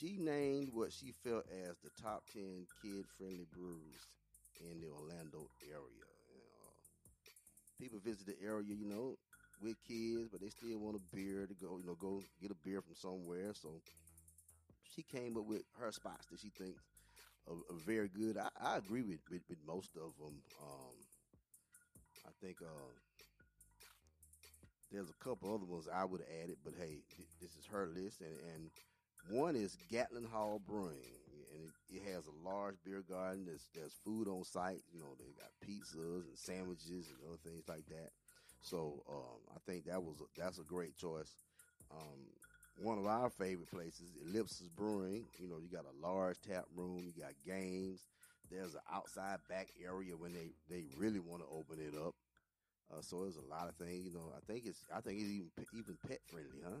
she 0.00 0.16
named 0.18 0.70
what 0.72 0.92
she 0.92 1.12
felt 1.12 1.44
as 1.68 1.76
the 1.78 1.90
top 2.02 2.24
10 2.32 2.66
kid 2.80 3.06
friendly 3.18 3.46
breweries 3.52 4.08
in 4.60 4.80
the 4.80 4.88
Orlando 4.88 5.50
area. 5.62 6.06
Uh, 6.34 6.72
people 7.78 7.98
visit 8.00 8.26
the 8.26 8.40
area, 8.42 8.74
you 8.74 8.84
know, 8.86 9.18
with 9.60 9.82
kids, 9.86 10.28
but 10.30 10.40
they 10.40 10.48
still 10.48 10.78
want 10.78 10.96
a 10.96 11.16
beer 11.16 11.46
to 11.46 11.54
go, 11.54 11.78
you 11.78 11.86
know, 11.86 11.94
go 11.94 12.24
get 12.40 12.50
a 12.50 12.54
beer 12.54 12.80
from 12.80 12.94
somewhere. 12.94 13.52
So 13.54 13.82
she 14.88 15.02
came 15.02 15.36
up 15.36 15.44
with 15.46 15.62
her 15.78 15.92
spots 15.92 16.26
that 16.28 16.40
she 16.40 16.50
thinks 16.50 16.82
are, 17.48 17.54
are 17.70 17.80
very 17.86 18.08
good. 18.08 18.38
I, 18.38 18.48
I 18.60 18.76
agree 18.78 19.02
with, 19.02 19.20
with, 19.30 19.42
with 19.48 19.58
most 19.66 19.96
of 19.96 20.12
them. 20.18 20.42
Um, 20.62 20.96
I 22.26 22.30
think 22.40 22.62
uh, 22.62 22.92
there's 24.90 25.10
a 25.10 25.24
couple 25.24 25.54
other 25.54 25.64
ones 25.64 25.88
I 25.92 26.04
would 26.04 26.20
have 26.20 26.30
added, 26.42 26.58
but 26.64 26.74
hey, 26.76 27.02
th- 27.16 27.28
this 27.40 27.56
is 27.56 27.66
her 27.66 27.86
list, 27.86 28.20
and, 28.20 28.38
and 28.54 28.70
one 29.28 29.56
is 29.56 29.76
Gatlin 29.90 30.24
Hall 30.24 30.60
Brewing, 30.66 31.14
and 31.52 31.62
it, 31.64 31.96
it 31.96 32.14
has 32.14 32.24
a 32.26 32.48
large 32.48 32.76
beer 32.84 33.02
garden. 33.08 33.44
There's 33.46 33.66
there's 33.74 33.94
food 34.04 34.28
on 34.28 34.44
site. 34.44 34.82
You 34.92 35.00
know, 35.00 35.14
they 35.18 35.32
got 35.38 35.50
pizzas 35.66 36.26
and 36.28 36.38
sandwiches 36.38 37.08
and 37.08 37.18
other 37.28 37.38
things 37.44 37.64
like 37.68 37.86
that. 37.88 38.10
So 38.62 39.02
um, 39.08 39.40
I 39.54 39.58
think 39.66 39.86
that 39.86 40.02
was 40.02 40.20
a, 40.20 40.40
that's 40.40 40.58
a 40.58 40.64
great 40.64 40.96
choice. 40.96 41.32
Um, 41.90 42.28
one 42.82 42.98
of 42.98 43.06
our 43.06 43.30
favorite 43.30 43.70
places, 43.70 44.16
Ellipsis 44.26 44.68
Brewing. 44.68 45.26
You 45.38 45.48
know, 45.48 45.58
you 45.58 45.68
got 45.68 45.84
a 45.84 46.06
large 46.06 46.40
tap 46.40 46.64
room. 46.74 47.02
You 47.04 47.22
got 47.22 47.32
games. 47.44 48.06
There's 48.50 48.74
an 48.74 48.80
outside 48.92 49.38
back 49.48 49.68
area 49.84 50.16
when 50.16 50.32
they 50.32 50.50
they 50.68 50.84
really 50.96 51.20
want 51.20 51.42
to 51.42 51.48
open 51.48 51.78
it 51.78 51.94
up. 51.96 52.14
Uh, 52.92 53.00
so 53.00 53.22
there's 53.22 53.36
a 53.36 53.50
lot 53.50 53.68
of 53.68 53.76
things. 53.76 54.04
You 54.06 54.12
know, 54.12 54.32
I 54.36 54.40
think 54.50 54.66
it's 54.66 54.84
I 54.94 55.00
think 55.00 55.20
it's 55.20 55.30
even 55.30 55.50
even 55.72 55.96
pet 56.06 56.20
friendly, 56.26 56.60
huh? 56.64 56.80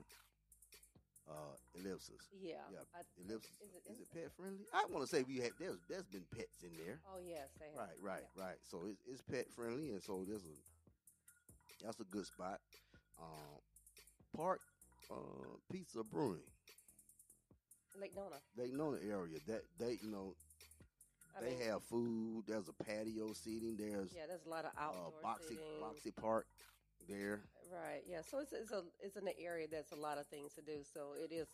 Uh, 1.30 1.54
Ellipsis. 1.78 2.26
yeah, 2.42 2.56
Yeah, 2.72 2.80
I- 2.92 3.06
Ellipsis. 3.24 3.54
Is 3.62 3.70
it, 3.74 3.82
Is 3.92 4.00
it 4.00 4.08
pet 4.12 4.32
friendly? 4.36 4.66
I 4.74 4.84
want 4.90 5.06
to 5.06 5.10
say 5.14 5.22
we 5.22 5.38
have 5.38 5.52
there's 5.60 5.78
there's 5.88 6.06
been 6.06 6.26
pets 6.34 6.62
in 6.64 6.76
there. 6.76 6.98
Oh 7.06 7.20
yes, 7.24 7.48
they 7.60 7.66
have. 7.66 7.86
Right, 7.86 7.96
right, 8.02 8.24
Yeah. 8.36 8.44
right. 8.44 8.58
So 8.68 8.82
it's, 8.90 9.00
it's 9.06 9.22
pet 9.22 9.46
friendly, 9.54 9.90
and 9.90 10.02
so 10.02 10.24
there's 10.26 10.42
a 10.44 11.84
that's 11.84 12.00
a 12.00 12.04
good 12.04 12.26
spot. 12.26 12.58
Um, 13.20 13.60
Park 14.36 14.60
uh, 15.10 15.14
Pizza 15.72 16.02
Brewing, 16.02 16.42
Lake 18.00 18.14
Nona. 18.16 18.36
they 18.56 18.70
know 18.70 18.94
the 18.96 19.06
area 19.08 19.38
that 19.46 19.62
they 19.78 19.98
you 20.02 20.10
know 20.10 20.34
I 21.38 21.42
they 21.42 21.54
mean, 21.54 21.68
have 21.68 21.82
food. 21.84 22.42
There's 22.48 22.68
a 22.68 22.84
patio 22.84 23.32
seating. 23.34 23.76
There's 23.78 24.12
Yeah, 24.12 24.26
there's 24.26 24.46
a 24.46 24.48
lot 24.50 24.64
of 24.64 24.72
uh, 24.76 24.82
outdoor 24.82 25.12
Boxi 25.22 25.48
seating. 25.48 25.80
Boxi 25.80 26.10
Park 26.20 26.46
there. 27.08 27.40
Right. 27.70 28.02
Yeah. 28.06 28.22
So 28.22 28.38
it's 28.40 28.52
it's 28.52 28.72
a 28.72 28.82
it's 29.00 29.16
an 29.16 29.28
area 29.38 29.66
that's 29.70 29.92
a 29.92 29.96
lot 29.96 30.18
of 30.18 30.26
things 30.26 30.52
to 30.54 30.62
do. 30.62 30.82
So 30.82 31.14
it 31.16 31.32
is 31.32 31.46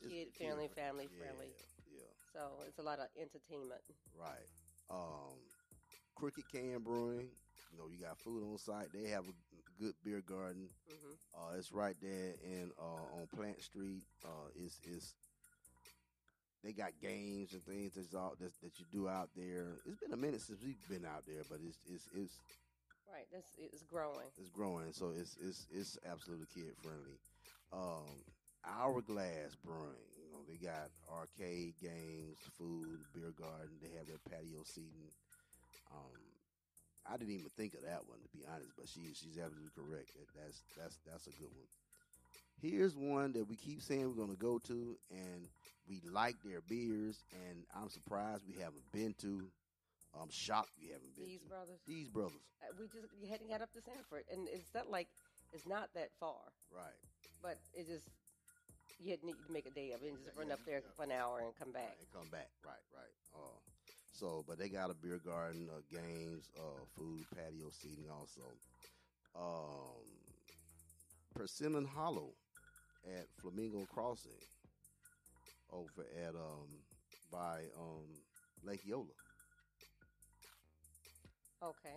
It's 0.00 0.10
kid 0.12 0.28
friendly, 0.36 0.68
family 0.68 1.08
Yeah, 1.12 1.24
friendly. 1.24 1.52
Yeah, 1.92 2.10
So 2.32 2.64
it's 2.66 2.78
a 2.78 2.82
lot 2.82 2.98
of 2.98 3.08
entertainment. 3.16 3.82
right. 4.18 4.48
Um, 4.90 5.36
Crooked 6.14 6.48
Can 6.50 6.80
Brewing. 6.82 7.28
You 7.72 7.78
know, 7.78 7.88
you 7.88 7.98
got 7.98 8.18
food 8.18 8.42
on 8.44 8.58
site. 8.58 8.92
They 8.92 9.08
have 9.10 9.24
a 9.24 9.34
good 9.82 9.94
beer 10.04 10.22
garden. 10.22 10.68
hmm 10.88 11.14
Uh, 11.34 11.56
it's 11.58 11.72
right 11.72 11.96
there 12.00 12.34
in 12.44 12.70
uh, 12.78 13.18
on 13.20 13.26
Plant 13.34 13.62
Street. 13.62 14.04
Uh, 14.24 14.48
it's 14.56 14.80
it's 14.84 15.14
they 16.62 16.72
got 16.72 16.92
games 17.00 17.52
and 17.52 17.64
things 17.64 17.94
that's 17.94 18.14
all 18.14 18.34
that, 18.40 18.52
that 18.62 18.78
you 18.78 18.86
do 18.90 19.08
out 19.08 19.30
there. 19.36 19.66
It's 19.86 19.98
been 20.00 20.12
a 20.12 20.16
minute 20.16 20.40
since 20.40 20.60
we've 20.62 20.76
been 20.88 21.04
out 21.04 21.24
there, 21.26 21.42
but 21.48 21.58
it's 21.66 21.78
it's 21.92 22.08
it's 22.14 22.40
Right. 23.10 23.26
It's 23.58 23.82
growing. 23.84 24.30
it's 24.38 24.50
growing, 24.50 24.92
so 24.92 25.12
it's 25.16 25.36
it's 25.40 25.66
it's 25.70 25.98
absolutely 26.10 26.46
kid 26.54 26.74
friendly. 26.82 27.18
Um, 27.72 28.22
Hourglass 28.64 29.56
Brewing, 29.64 30.08
you 30.16 30.32
know, 30.32 30.40
they 30.48 30.56
got 30.56 30.88
arcade 31.12 31.74
games, 31.82 32.38
food, 32.56 33.04
beer 33.12 33.32
garden. 33.36 33.76
They 33.82 33.92
have 33.98 34.06
their 34.06 34.22
patio 34.30 34.62
seating. 34.64 35.12
Um, 35.92 36.16
I 37.06 37.16
didn't 37.16 37.34
even 37.34 37.50
think 37.56 37.74
of 37.74 37.82
that 37.82 38.08
one 38.08 38.18
to 38.22 38.28
be 38.32 38.44
honest, 38.48 38.72
but 38.76 38.88
she 38.88 39.12
she's 39.12 39.38
absolutely 39.38 39.74
correct. 39.76 40.10
That's 40.34 40.62
that's 40.76 40.98
that's 41.06 41.26
a 41.26 41.34
good 41.36 41.52
one. 41.52 41.68
Here's 42.62 42.96
one 42.96 43.32
that 43.32 43.48
we 43.48 43.56
keep 43.56 43.82
saying 43.82 44.14
we're 44.16 44.26
to 44.26 44.36
go 44.36 44.58
to, 44.58 44.96
and 45.10 45.48
we 45.88 46.00
like 46.10 46.36
their 46.42 46.62
beers, 46.62 47.22
and 47.32 47.64
I'm 47.76 47.90
surprised 47.90 48.42
we 48.48 48.54
haven't 48.54 48.90
been 48.92 49.14
to. 49.20 49.50
I'm 50.20 50.30
shocked 50.30 50.70
you 50.78 50.92
haven't 50.92 51.14
been 51.16 51.26
These 51.26 51.42
to. 51.42 51.48
brothers. 51.48 51.80
These 51.86 52.08
brothers, 52.08 52.40
Uh, 52.62 52.72
We 52.78 52.86
just 52.88 53.10
hadn't 53.28 53.48
got 53.48 53.60
up 53.62 53.72
to 53.74 53.80
Sanford, 53.82 54.24
and 54.30 54.48
it's 54.48 54.72
not 54.74 54.90
like 54.90 55.08
it's 55.52 55.66
not 55.66 55.92
that 55.94 56.10
far, 56.18 56.40
right? 56.70 56.98
but 57.42 57.58
it 57.74 57.86
just 57.86 58.08
you 59.02 59.10
had 59.10 59.22
need 59.24 59.36
to 59.46 59.52
make 59.52 59.66
a 59.66 59.70
day 59.70 59.90
of 59.92 60.02
it 60.02 60.08
and 60.08 60.18
just 60.22 60.34
Yeah, 60.36 60.40
run 60.40 60.48
yeah, 60.48 60.54
up 60.54 60.64
there 60.64 60.80
yeah. 60.80 60.90
for 60.96 61.02
an 61.04 61.12
hour 61.12 61.40
and 61.40 61.54
come 61.56 61.72
back. 61.72 61.90
Right, 61.90 61.98
and 61.98 62.10
come 62.12 62.28
back. 62.30 62.48
Right, 62.64 62.84
right. 62.94 63.14
Uh, 63.34 63.58
so, 64.12 64.44
but 64.46 64.58
they 64.58 64.68
got 64.68 64.90
a 64.90 64.94
beer 64.94 65.18
garden, 65.18 65.68
uh, 65.68 65.82
games, 65.90 66.48
uh, 66.56 66.84
food, 66.96 67.26
patio 67.34 67.70
seating 67.70 68.06
also. 68.08 68.46
Um, 69.34 70.06
Persimmon 71.34 71.84
Hollow 71.84 72.30
at 73.04 73.26
Flamingo 73.42 73.84
Crossing 73.92 74.38
over 75.72 76.06
at 76.24 76.34
um 76.36 76.68
by 77.32 77.62
um 77.76 78.06
Lake 78.62 78.82
Yola. 78.86 79.10
Okay. 81.64 81.96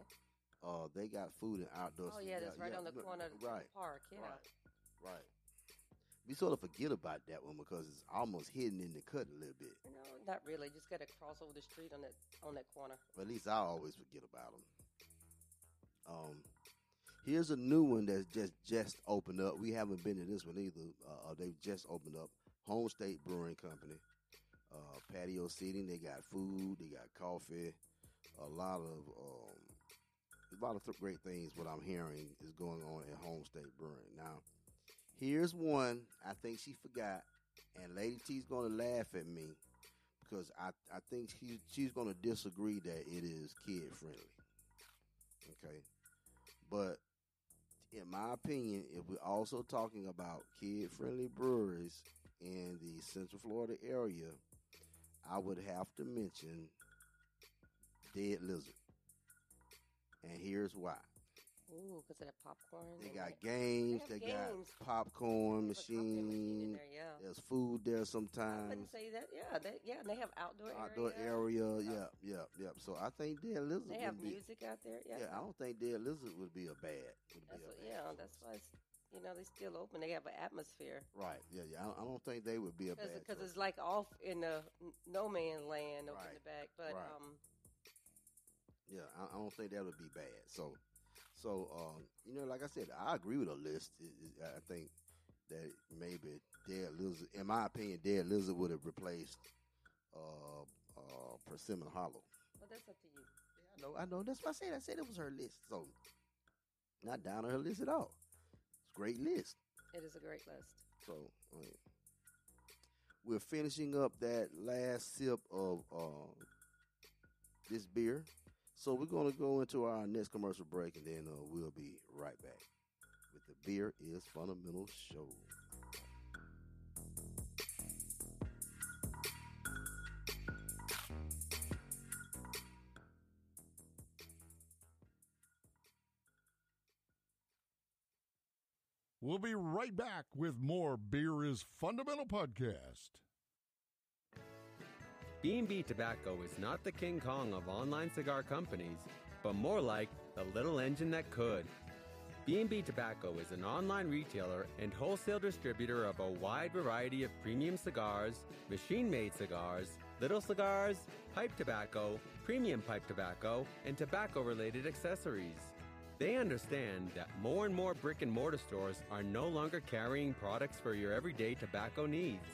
Uh, 0.63 0.87
they 0.95 1.07
got 1.07 1.33
food 1.33 1.59
and 1.59 1.69
outdoor. 1.77 2.11
Oh 2.15 2.19
yeah, 2.23 2.39
that's 2.39 2.57
right 2.57 2.73
on 2.73 2.83
the 2.83 2.91
corner 2.91 3.25
of 3.25 3.39
the 3.39 3.45
Right, 3.45 3.67
park. 3.75 4.01
Yeah. 4.11 4.19
right, 4.19 5.13
right. 5.13 5.27
We 6.27 6.33
sort 6.33 6.51
of 6.51 6.59
forget 6.59 6.91
about 6.91 7.21
that 7.29 7.45
one 7.45 7.55
because 7.57 7.85
it's 7.87 8.03
almost 8.13 8.49
hidden 8.53 8.81
in 8.81 8.91
the 8.91 9.01
cut 9.01 9.27
a 9.31 9.37
little 9.39 9.55
bit. 9.59 9.71
No, 9.85 10.01
not 10.33 10.41
really. 10.45 10.67
Just 10.73 10.89
got 10.89 10.99
to 10.99 11.05
cross 11.19 11.37
over 11.41 11.53
the 11.55 11.61
street 11.61 11.91
on 11.93 12.01
that 12.01 12.11
on 12.45 12.55
that 12.55 12.65
corner. 12.75 12.95
But 13.15 13.23
at 13.23 13.27
least 13.29 13.47
I 13.47 13.57
always 13.57 13.93
forget 13.95 14.23
about 14.27 14.51
them. 14.51 14.63
Um, 16.09 16.35
here's 17.25 17.51
a 17.51 17.55
new 17.55 17.83
one 17.83 18.05
that's 18.05 18.25
just 18.25 18.51
just 18.65 18.97
opened 19.07 19.39
up. 19.41 19.59
We 19.59 19.71
haven't 19.71 20.03
been 20.03 20.15
to 20.17 20.25
this 20.25 20.45
one 20.45 20.57
either. 20.57 20.91
Uh, 21.07 21.33
they 21.37 21.53
just 21.61 21.85
opened 21.89 22.15
up. 22.15 22.29
Home 22.67 22.89
State 22.89 23.23
Brewing 23.23 23.55
Company. 23.55 23.95
Uh, 24.73 24.99
patio 25.13 25.47
seating. 25.47 25.87
They 25.87 25.97
got 25.97 26.23
food. 26.25 26.77
They 26.79 26.87
got 26.87 27.07
coffee. 27.17 27.71
A 28.39 28.49
lot 28.49 28.79
of 28.79 28.99
um, 29.17 29.57
a 30.59 30.65
lot 30.65 30.75
of 30.75 30.83
th- 30.85 30.99
great 30.99 31.19
things. 31.19 31.51
What 31.55 31.67
I'm 31.67 31.81
hearing 31.81 32.27
is 32.43 32.51
going 32.53 32.83
on 32.83 33.03
at 33.11 33.17
Home 33.25 33.43
State 33.45 33.75
Brewing. 33.77 33.95
Now, 34.15 34.41
here's 35.19 35.53
one 35.53 36.01
I 36.25 36.33
think 36.41 36.59
she 36.59 36.75
forgot, 36.81 37.23
and 37.83 37.95
Lady 37.95 38.19
T's 38.25 38.45
going 38.45 38.69
to 38.69 38.75
laugh 38.83 39.07
at 39.15 39.27
me 39.27 39.49
because 40.29 40.51
I, 40.59 40.69
I 40.93 40.99
think 41.09 41.29
she, 41.39 41.59
she's 41.71 41.91
going 41.91 42.07
to 42.07 42.27
disagree 42.27 42.79
that 42.79 43.03
it 43.07 43.23
is 43.23 43.53
kid 43.65 43.83
friendly. 43.93 44.17
Okay. 45.63 45.77
But 46.69 46.97
in 47.93 48.09
my 48.11 48.33
opinion, 48.33 48.83
if 48.91 49.09
we're 49.09 49.25
also 49.25 49.63
talking 49.69 50.07
about 50.07 50.43
kid 50.59 50.91
friendly 50.91 51.29
breweries 51.35 52.01
in 52.41 52.77
the 52.81 53.01
Central 53.01 53.39
Florida 53.39 53.75
area, 53.87 54.27
I 55.31 55.37
would 55.37 55.57
have 55.57 55.87
to 55.97 56.05
mention 56.05 56.67
Dead 58.17 58.41
Lizard. 58.41 58.73
And 60.23 60.33
here's 60.41 60.75
why. 60.75 60.95
Ooh, 61.69 62.01
because 62.07 62.21
of 62.21 62.27
that 62.27 62.39
popcorn. 62.41 62.97
They 63.03 63.09
got 63.09 63.27
that- 63.27 63.41
games, 63.41 64.01
They 64.07 64.19
they, 64.19 64.31
have 64.31 64.55
got 64.55 64.85
popcorn 64.87 65.67
they 65.67 65.75
have 65.75 65.77
a 65.77 65.81
coffee 65.81 65.93
machine 65.93 66.17
in 66.17 66.25
machine. 66.25 66.73
there, 66.73 66.87
yeah. 66.95 67.13
There's 67.21 67.39
food 67.39 67.81
there 67.83 68.01
I 68.01 68.03
sometimes. 68.05 68.69
wouldn't 68.69 68.89
say 68.89 69.09
that. 69.11 69.27
Yeah, 69.35 69.59
they, 69.59 69.75
yeah, 69.83 70.01
they 70.05 70.15
have 70.15 70.31
outdoor, 70.37 70.71
outdoor 70.79 71.11
area. 71.19 71.65
area. 71.67 71.83
Yeah, 71.83 72.07
yeah, 72.23 72.43
yeah. 72.57 72.69
So 72.79 72.95
I 72.95 73.09
think 73.11 73.41
Dead 73.41 73.61
Lizard. 73.61 73.89
They 73.89 73.99
have 73.99 74.15
would 74.15 74.23
be, 74.23 74.29
music 74.39 74.63
out 74.63 74.79
there. 74.83 74.99
Yeah, 75.05 75.17
Yeah, 75.19 75.35
I 75.35 75.39
don't 75.43 75.57
think 75.57 75.79
Dead 75.79 75.99
Lizard 76.01 76.31
would 76.39 76.53
be 76.53 76.67
a 76.67 76.75
bad. 76.81 77.13
Would 77.35 77.47
be 77.51 77.55
a 77.55 77.59
what, 77.59 77.77
bad 77.77 77.85
yeah. 77.85 78.01
That's 78.17 78.37
why 78.41 78.53
it's, 78.55 78.69
you 79.11 79.21
know 79.21 79.33
they 79.35 79.43
still 79.43 79.75
open. 79.77 79.99
They 79.99 80.11
have 80.11 80.25
an 80.25 80.35
atmosphere 80.41 81.03
right. 81.15 81.43
Yeah, 81.51 81.63
yeah. 81.69 81.83
I, 81.83 82.01
I 82.01 82.03
don't 82.05 82.23
think 82.23 82.45
they 82.45 82.57
would 82.59 82.77
be 82.77 82.89
a 82.89 82.95
bad. 82.95 83.11
because 83.19 83.43
it's 83.43 83.57
like 83.57 83.75
off 83.77 84.07
in 84.23 84.39
the 84.39 84.63
no 85.05 85.27
man 85.27 85.67
land 85.67 86.07
Right, 86.07 86.31
in 86.31 86.35
the 86.39 86.43
back. 86.47 86.67
But 86.77 86.95
right. 86.95 87.11
um, 87.15 87.35
yeah, 88.89 89.01
I, 89.19 89.35
I 89.35 89.37
don't 89.37 89.53
think 89.53 89.71
that 89.71 89.83
would 89.85 89.97
be 89.97 90.09
bad. 90.13 90.45
So, 90.47 90.73
so 91.35 91.69
um, 91.75 92.03
you 92.25 92.35
know, 92.39 92.45
like 92.45 92.63
I 92.63 92.67
said, 92.67 92.87
I 93.05 93.15
agree 93.15 93.37
with 93.37 93.49
her 93.49 93.55
list. 93.55 93.91
It- 93.99 94.13
it- 94.21 94.43
I 94.43 94.59
think 94.67 94.89
that 95.49 95.71
maybe 95.99 96.41
Dead 96.67 96.89
Lizard. 96.97 97.27
In 97.33 97.47
my 97.47 97.65
opinion, 97.65 97.99
Dead 98.03 98.25
Lizard 98.27 98.55
would 98.57 98.71
have 98.71 98.85
replaced 98.85 99.37
uh, 100.15 100.63
uh, 100.97 101.37
Persimmon 101.49 101.87
Hollow. 101.93 102.23
Well, 102.59 102.67
that's 102.69 102.87
up 102.89 102.99
to 103.01 103.07
you. 103.07 103.23
I 103.77 103.81
know, 103.81 103.95
I 103.97 104.05
know. 104.05 104.23
That's 104.23 104.41
what 104.43 104.49
I 104.49 104.53
said. 104.53 104.73
I 104.75 104.79
said 104.79 104.97
it 104.97 105.07
was 105.07 105.17
her 105.17 105.31
list. 105.31 105.67
So, 105.69 105.85
not 107.03 107.23
down 107.23 107.45
on 107.45 107.51
her 107.51 107.57
list 107.57 107.81
at 107.81 107.89
all. 107.89 108.11
It's 108.53 108.89
a 108.95 108.99
great 108.99 109.19
list. 109.19 109.55
It 109.93 110.03
is 110.03 110.15
a 110.15 110.19
great 110.19 110.41
list. 110.47 110.69
So, 111.05 111.13
uh, 111.53 111.57
we're 113.23 113.39
finishing 113.39 113.95
up 114.01 114.13
that 114.19 114.49
last 114.57 115.17
sip 115.17 115.39
of 115.51 115.83
uh, 115.93 116.31
this 117.69 117.85
beer. 117.85 118.23
So, 118.79 118.93
we're 118.93 119.07
going 119.07 119.31
to 119.31 119.37
go 119.37 119.61
into 119.61 119.85
our 119.85 120.05
next 120.05 120.31
commercial 120.31 120.63
break 120.63 120.95
and 120.97 121.05
then 121.05 121.23
uh, 121.27 121.43
we'll 121.51 121.71
be 121.71 121.95
right 122.15 122.39
back 122.43 122.61
with 123.33 123.41
the 123.47 123.55
Beer 123.65 123.91
is 123.99 124.23
Fundamental 124.23 124.87
show. 125.11 125.25
We'll 139.19 139.39
be 139.39 139.55
right 139.55 139.93
back 139.93 140.25
with 140.35 140.55
more 140.61 140.97
Beer 140.97 141.43
is 141.43 141.65
Fundamental 141.81 142.27
podcast. 142.27 143.09
B&B 145.43 145.83
Tobacco 145.83 146.35
is 146.43 146.57
not 146.57 146.83
the 146.83 146.91
King 146.91 147.19
Kong 147.19 147.53
of 147.53 147.69
online 147.69 148.09
cigar 148.09 148.41
companies, 148.41 148.97
but 149.43 149.53
more 149.53 149.79
like 149.79 150.09
the 150.33 150.43
little 150.55 150.79
engine 150.79 151.11
that 151.11 151.29
could. 151.29 151.63
B&B 152.47 152.81
Tobacco 152.81 153.37
is 153.37 153.51
an 153.51 153.63
online 153.63 154.09
retailer 154.09 154.65
and 154.79 154.91
wholesale 154.91 155.37
distributor 155.37 156.05
of 156.05 156.19
a 156.19 156.27
wide 156.27 156.73
variety 156.73 157.23
of 157.23 157.29
premium 157.43 157.77
cigars, 157.77 158.45
machine-made 158.67 159.35
cigars, 159.35 159.89
little 160.21 160.41
cigars, 160.41 160.97
pipe 161.35 161.55
tobacco, 161.55 162.19
premium 162.43 162.81
pipe 162.81 163.05
tobacco, 163.05 163.63
and 163.85 163.95
tobacco-related 163.95 164.87
accessories. 164.87 165.71
They 166.17 166.37
understand 166.37 167.11
that 167.13 167.29
more 167.43 167.67
and 167.67 167.75
more 167.75 167.93
brick 167.93 168.23
and 168.23 168.31
mortar 168.31 168.57
stores 168.57 169.03
are 169.11 169.21
no 169.21 169.47
longer 169.47 169.81
carrying 169.81 170.33
products 170.33 170.77
for 170.81 170.95
your 170.95 171.13
everyday 171.13 171.53
tobacco 171.53 172.07
needs. 172.07 172.47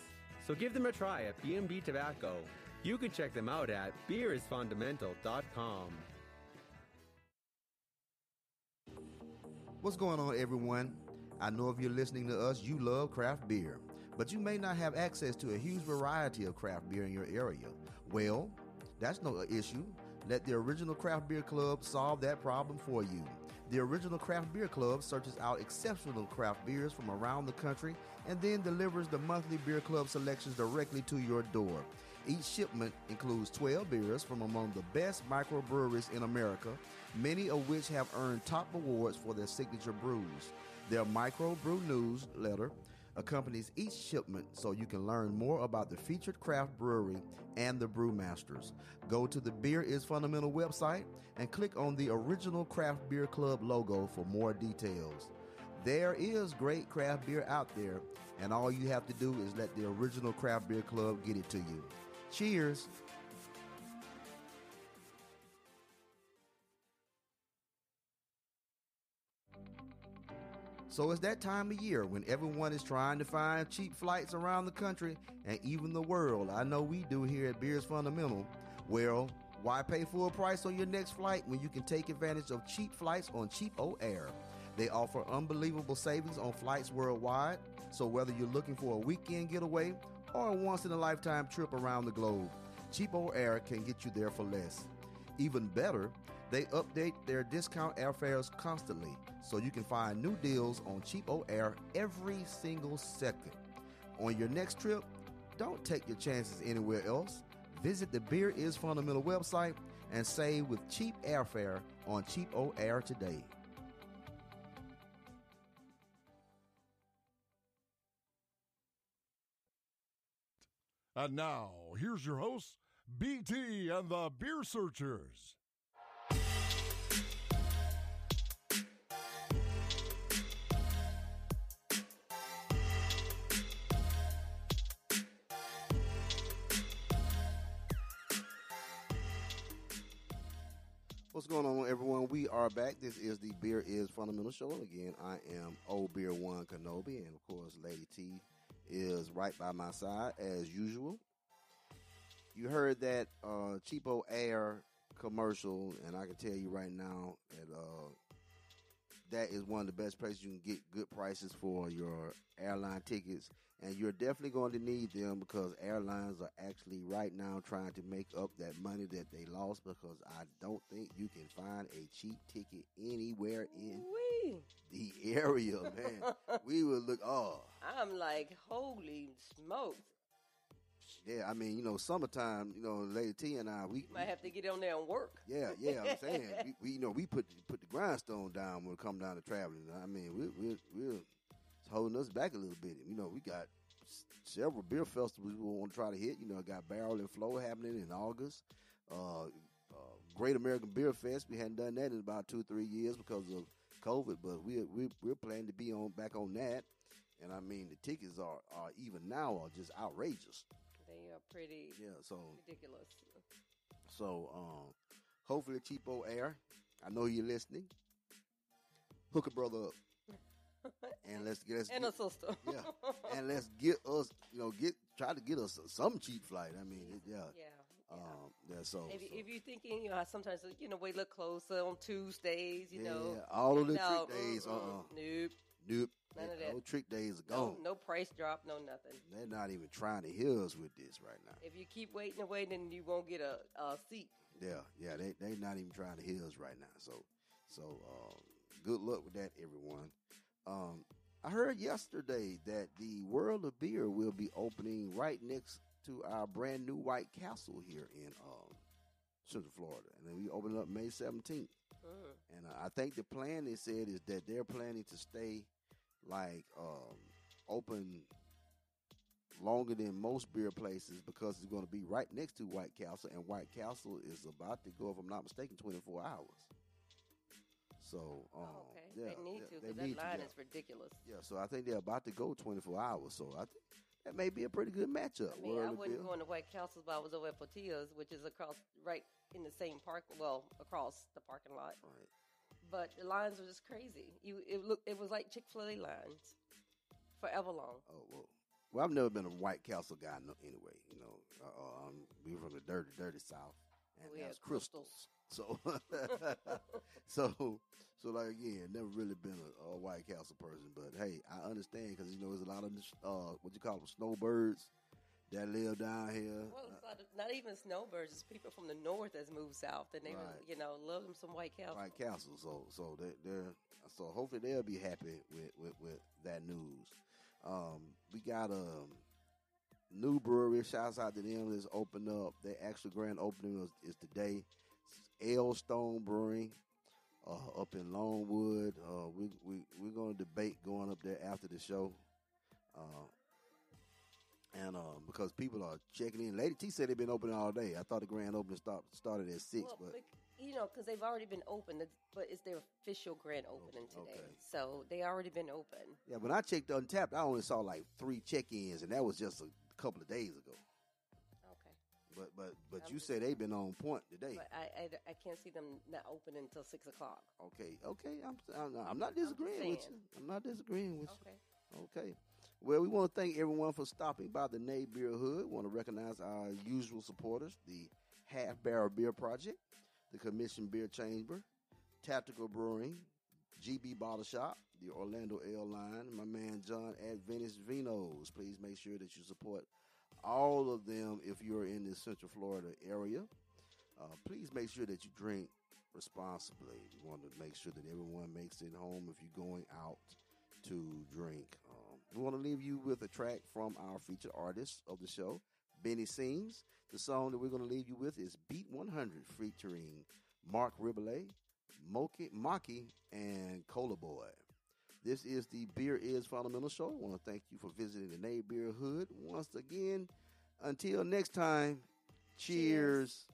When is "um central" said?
258.46-259.72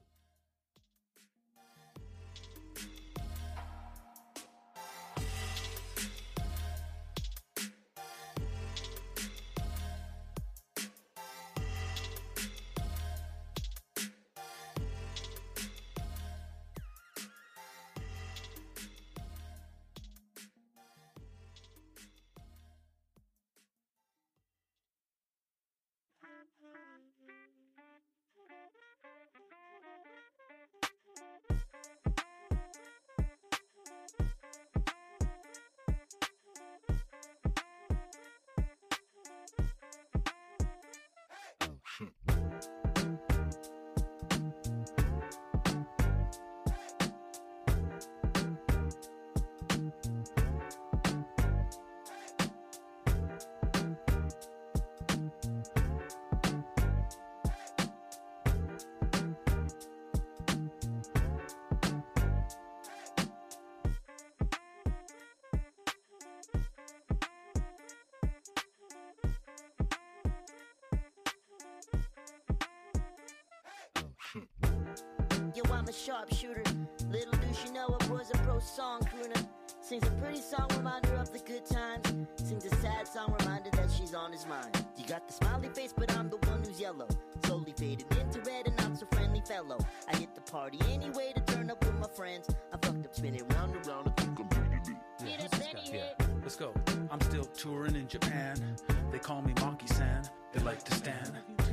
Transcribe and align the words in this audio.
I'm 75.80 75.88
a 75.88 75.92
sharpshooter. 75.94 76.62
Little 77.08 77.32
do 77.32 77.46
she 77.54 77.72
know 77.72 77.96
I 77.98 78.06
was 78.08 78.30
a 78.34 78.36
pro 78.36 78.58
song 78.58 79.00
crooner. 79.00 79.46
Sings 79.80 80.06
a 80.06 80.10
pretty 80.10 80.42
song 80.42 80.68
reminder 80.76 81.14
of 81.14 81.32
the 81.32 81.38
good 81.38 81.64
times. 81.64 82.06
Sings 82.36 82.66
a 82.66 82.76
sad 82.76 83.08
song 83.08 83.34
reminder 83.40 83.70
that 83.70 83.90
she's 83.90 84.12
on 84.12 84.30
his 84.30 84.46
mind. 84.46 84.84
You 84.98 85.06
got 85.06 85.26
the 85.26 85.32
smiley 85.32 85.70
face, 85.70 85.94
but 85.96 86.14
I'm 86.18 86.28
the 86.28 86.36
one 86.48 86.62
who's 86.62 86.78
yellow. 86.78 87.08
Slowly 87.44 87.72
faded 87.74 88.04
into 88.20 88.40
red 88.40 88.66
and 88.66 88.76
not 88.76 88.98
so 88.98 89.06
friendly 89.10 89.40
fellow. 89.40 89.78
I 90.06 90.16
hit 90.18 90.34
the 90.34 90.42
party 90.42 90.78
anyway 90.92 91.32
to 91.34 91.40
turn 91.40 91.70
up 91.70 91.82
with 91.82 91.98
my 91.98 92.08
friends. 92.08 92.54
I 92.74 92.76
fucked 92.86 93.06
up 93.06 93.14
spinning 93.14 93.48
round 93.54 93.74
and 93.74 93.86
round. 93.86 94.12
I 94.14 94.20
think 94.20 94.38
I'm 94.38 94.48
pretty 94.48 94.76
lit. 94.86 94.98
Get 95.24 95.44
up, 95.46 95.50
Benny, 95.52 95.90
Yeah. 95.94 96.26
Let's 96.42 96.56
go. 96.56 96.74
I'm 97.10 97.22
still 97.22 97.46
touring 97.46 97.96
in 97.96 98.06
Japan. 98.06 98.76
They 99.10 99.18
call 99.18 99.40
me 99.40 99.54
Monkey 99.62 99.86
San. 99.86 100.28
They 100.52 100.60
like 100.60 100.84
to 100.84 100.94
stand. 100.94 101.32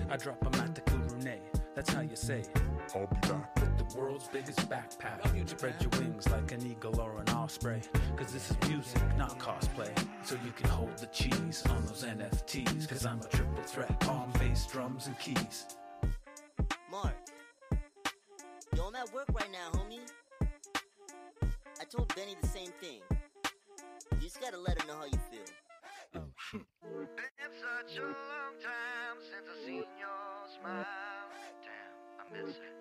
I 0.09 0.15
drop 0.15 0.37
'em 0.45 0.61
at 0.61 0.75
the 0.75 0.81
Kurune. 0.81 1.39
That's 1.75 1.91
how 1.93 2.01
you 2.01 2.15
say. 2.15 2.43
I'll 2.95 3.05
be 3.05 3.15
back 3.27 3.53
with 3.53 3.55
the 3.55 3.56
world's 3.95 4.27
biggest 4.27 4.69
backpack. 4.69 5.49
Spread 5.49 5.75
your 5.81 5.89
wings 6.01 6.29
like 6.29 6.51
an 6.51 6.65
eagle 6.65 6.99
or 6.99 7.19
an 7.19 7.29
osprey. 7.29 7.81
Cause 8.15 8.33
this 8.33 8.51
is 8.51 8.57
music, 8.69 9.01
not 9.17 9.39
cosplay. 9.39 9.91
So 10.23 10.35
you 10.45 10.51
can 10.51 10.69
hold 10.69 10.97
the 10.97 11.07
cheese 11.07 11.63
on 11.69 11.85
those 11.85 12.03
NFTs. 12.03 12.87
Cause 12.87 13.05
I'm 13.05 13.19
a 13.19 13.27
triple 13.27 13.63
threat, 13.63 13.99
palm, 13.99 14.31
bass, 14.39 14.65
drums, 14.67 15.07
and 15.07 15.17
keys. 15.19 15.65
Mark, 16.91 17.15
yo, 18.75 18.87
I'm 18.87 18.95
at 18.95 19.13
work 19.13 19.27
right 19.33 19.51
now, 19.51 19.79
homie. 19.79 19.99
I 21.79 21.83
told 21.85 22.13
Benny 22.15 22.35
the 22.41 22.47
same 22.47 22.71
thing. 22.81 23.01
You 24.11 24.17
just 24.21 24.41
gotta 24.41 24.57
let 24.57 24.81
him 24.81 24.87
know 24.87 24.95
how 24.95 25.05
you 25.05 25.19
feel. 25.31 25.45
Been 26.13 27.53
such 27.61 27.97
a 27.97 28.01
long 28.01 28.55
time 28.63 29.17
since 29.21 29.47
I 29.47 29.65
seen 29.65 29.83
your 29.99 30.59
smile. 30.59 30.85
Damn, 31.61 32.41
I 32.41 32.45
miss 32.45 32.55
it. 32.55 32.76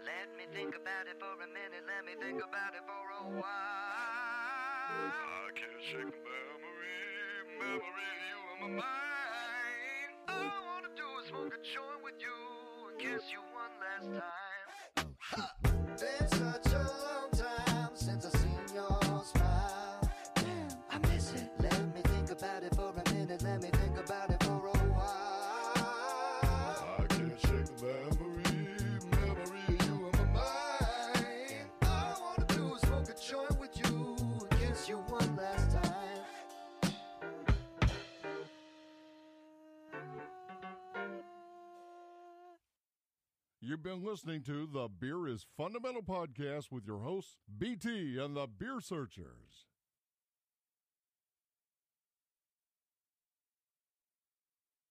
Let 0.56 0.64
me 0.64 0.72
think 0.72 0.80
about 0.80 1.04
it 1.06 1.20
for 1.20 1.36
a 1.36 1.44
minute. 1.52 1.84
Let 1.84 2.00
me 2.06 2.14
think 2.18 2.40
about 2.40 2.72
it 2.72 2.80
for 2.88 3.12
a 3.12 3.28
while. 3.28 3.44
I 3.44 5.52
can't 5.52 5.84
shake 5.84 6.00
the 6.00 6.16
memory, 6.24 7.60
memory 7.60 7.76
of 7.76 8.24
you 8.24 8.40
in 8.54 8.60
my 8.62 8.68
mind. 8.80 10.16
All 10.28 10.32
I 10.32 10.64
wanna 10.64 10.88
do 10.96 11.04
is 11.20 11.28
smoke 11.28 11.52
a 11.52 11.60
joint 11.60 12.00
with 12.02 12.14
you 12.20 12.32
and 12.88 12.96
kiss 12.98 13.30
you 13.30 13.40
one 13.52 13.70
last 13.84 14.08
time. 14.16 15.12
Been 16.00 16.24
such 16.30 16.72
a 16.72 17.05
You've 43.68 43.82
been 43.82 44.04
listening 44.04 44.42
to 44.42 44.68
the 44.72 44.86
Beer 44.86 45.26
is 45.26 45.44
Fundamental 45.56 46.00
podcast 46.00 46.70
with 46.70 46.86
your 46.86 47.00
hosts, 47.00 47.34
BT 47.58 48.16
and 48.16 48.36
the 48.36 48.46
Beer 48.46 48.80
Searchers. 48.80 49.66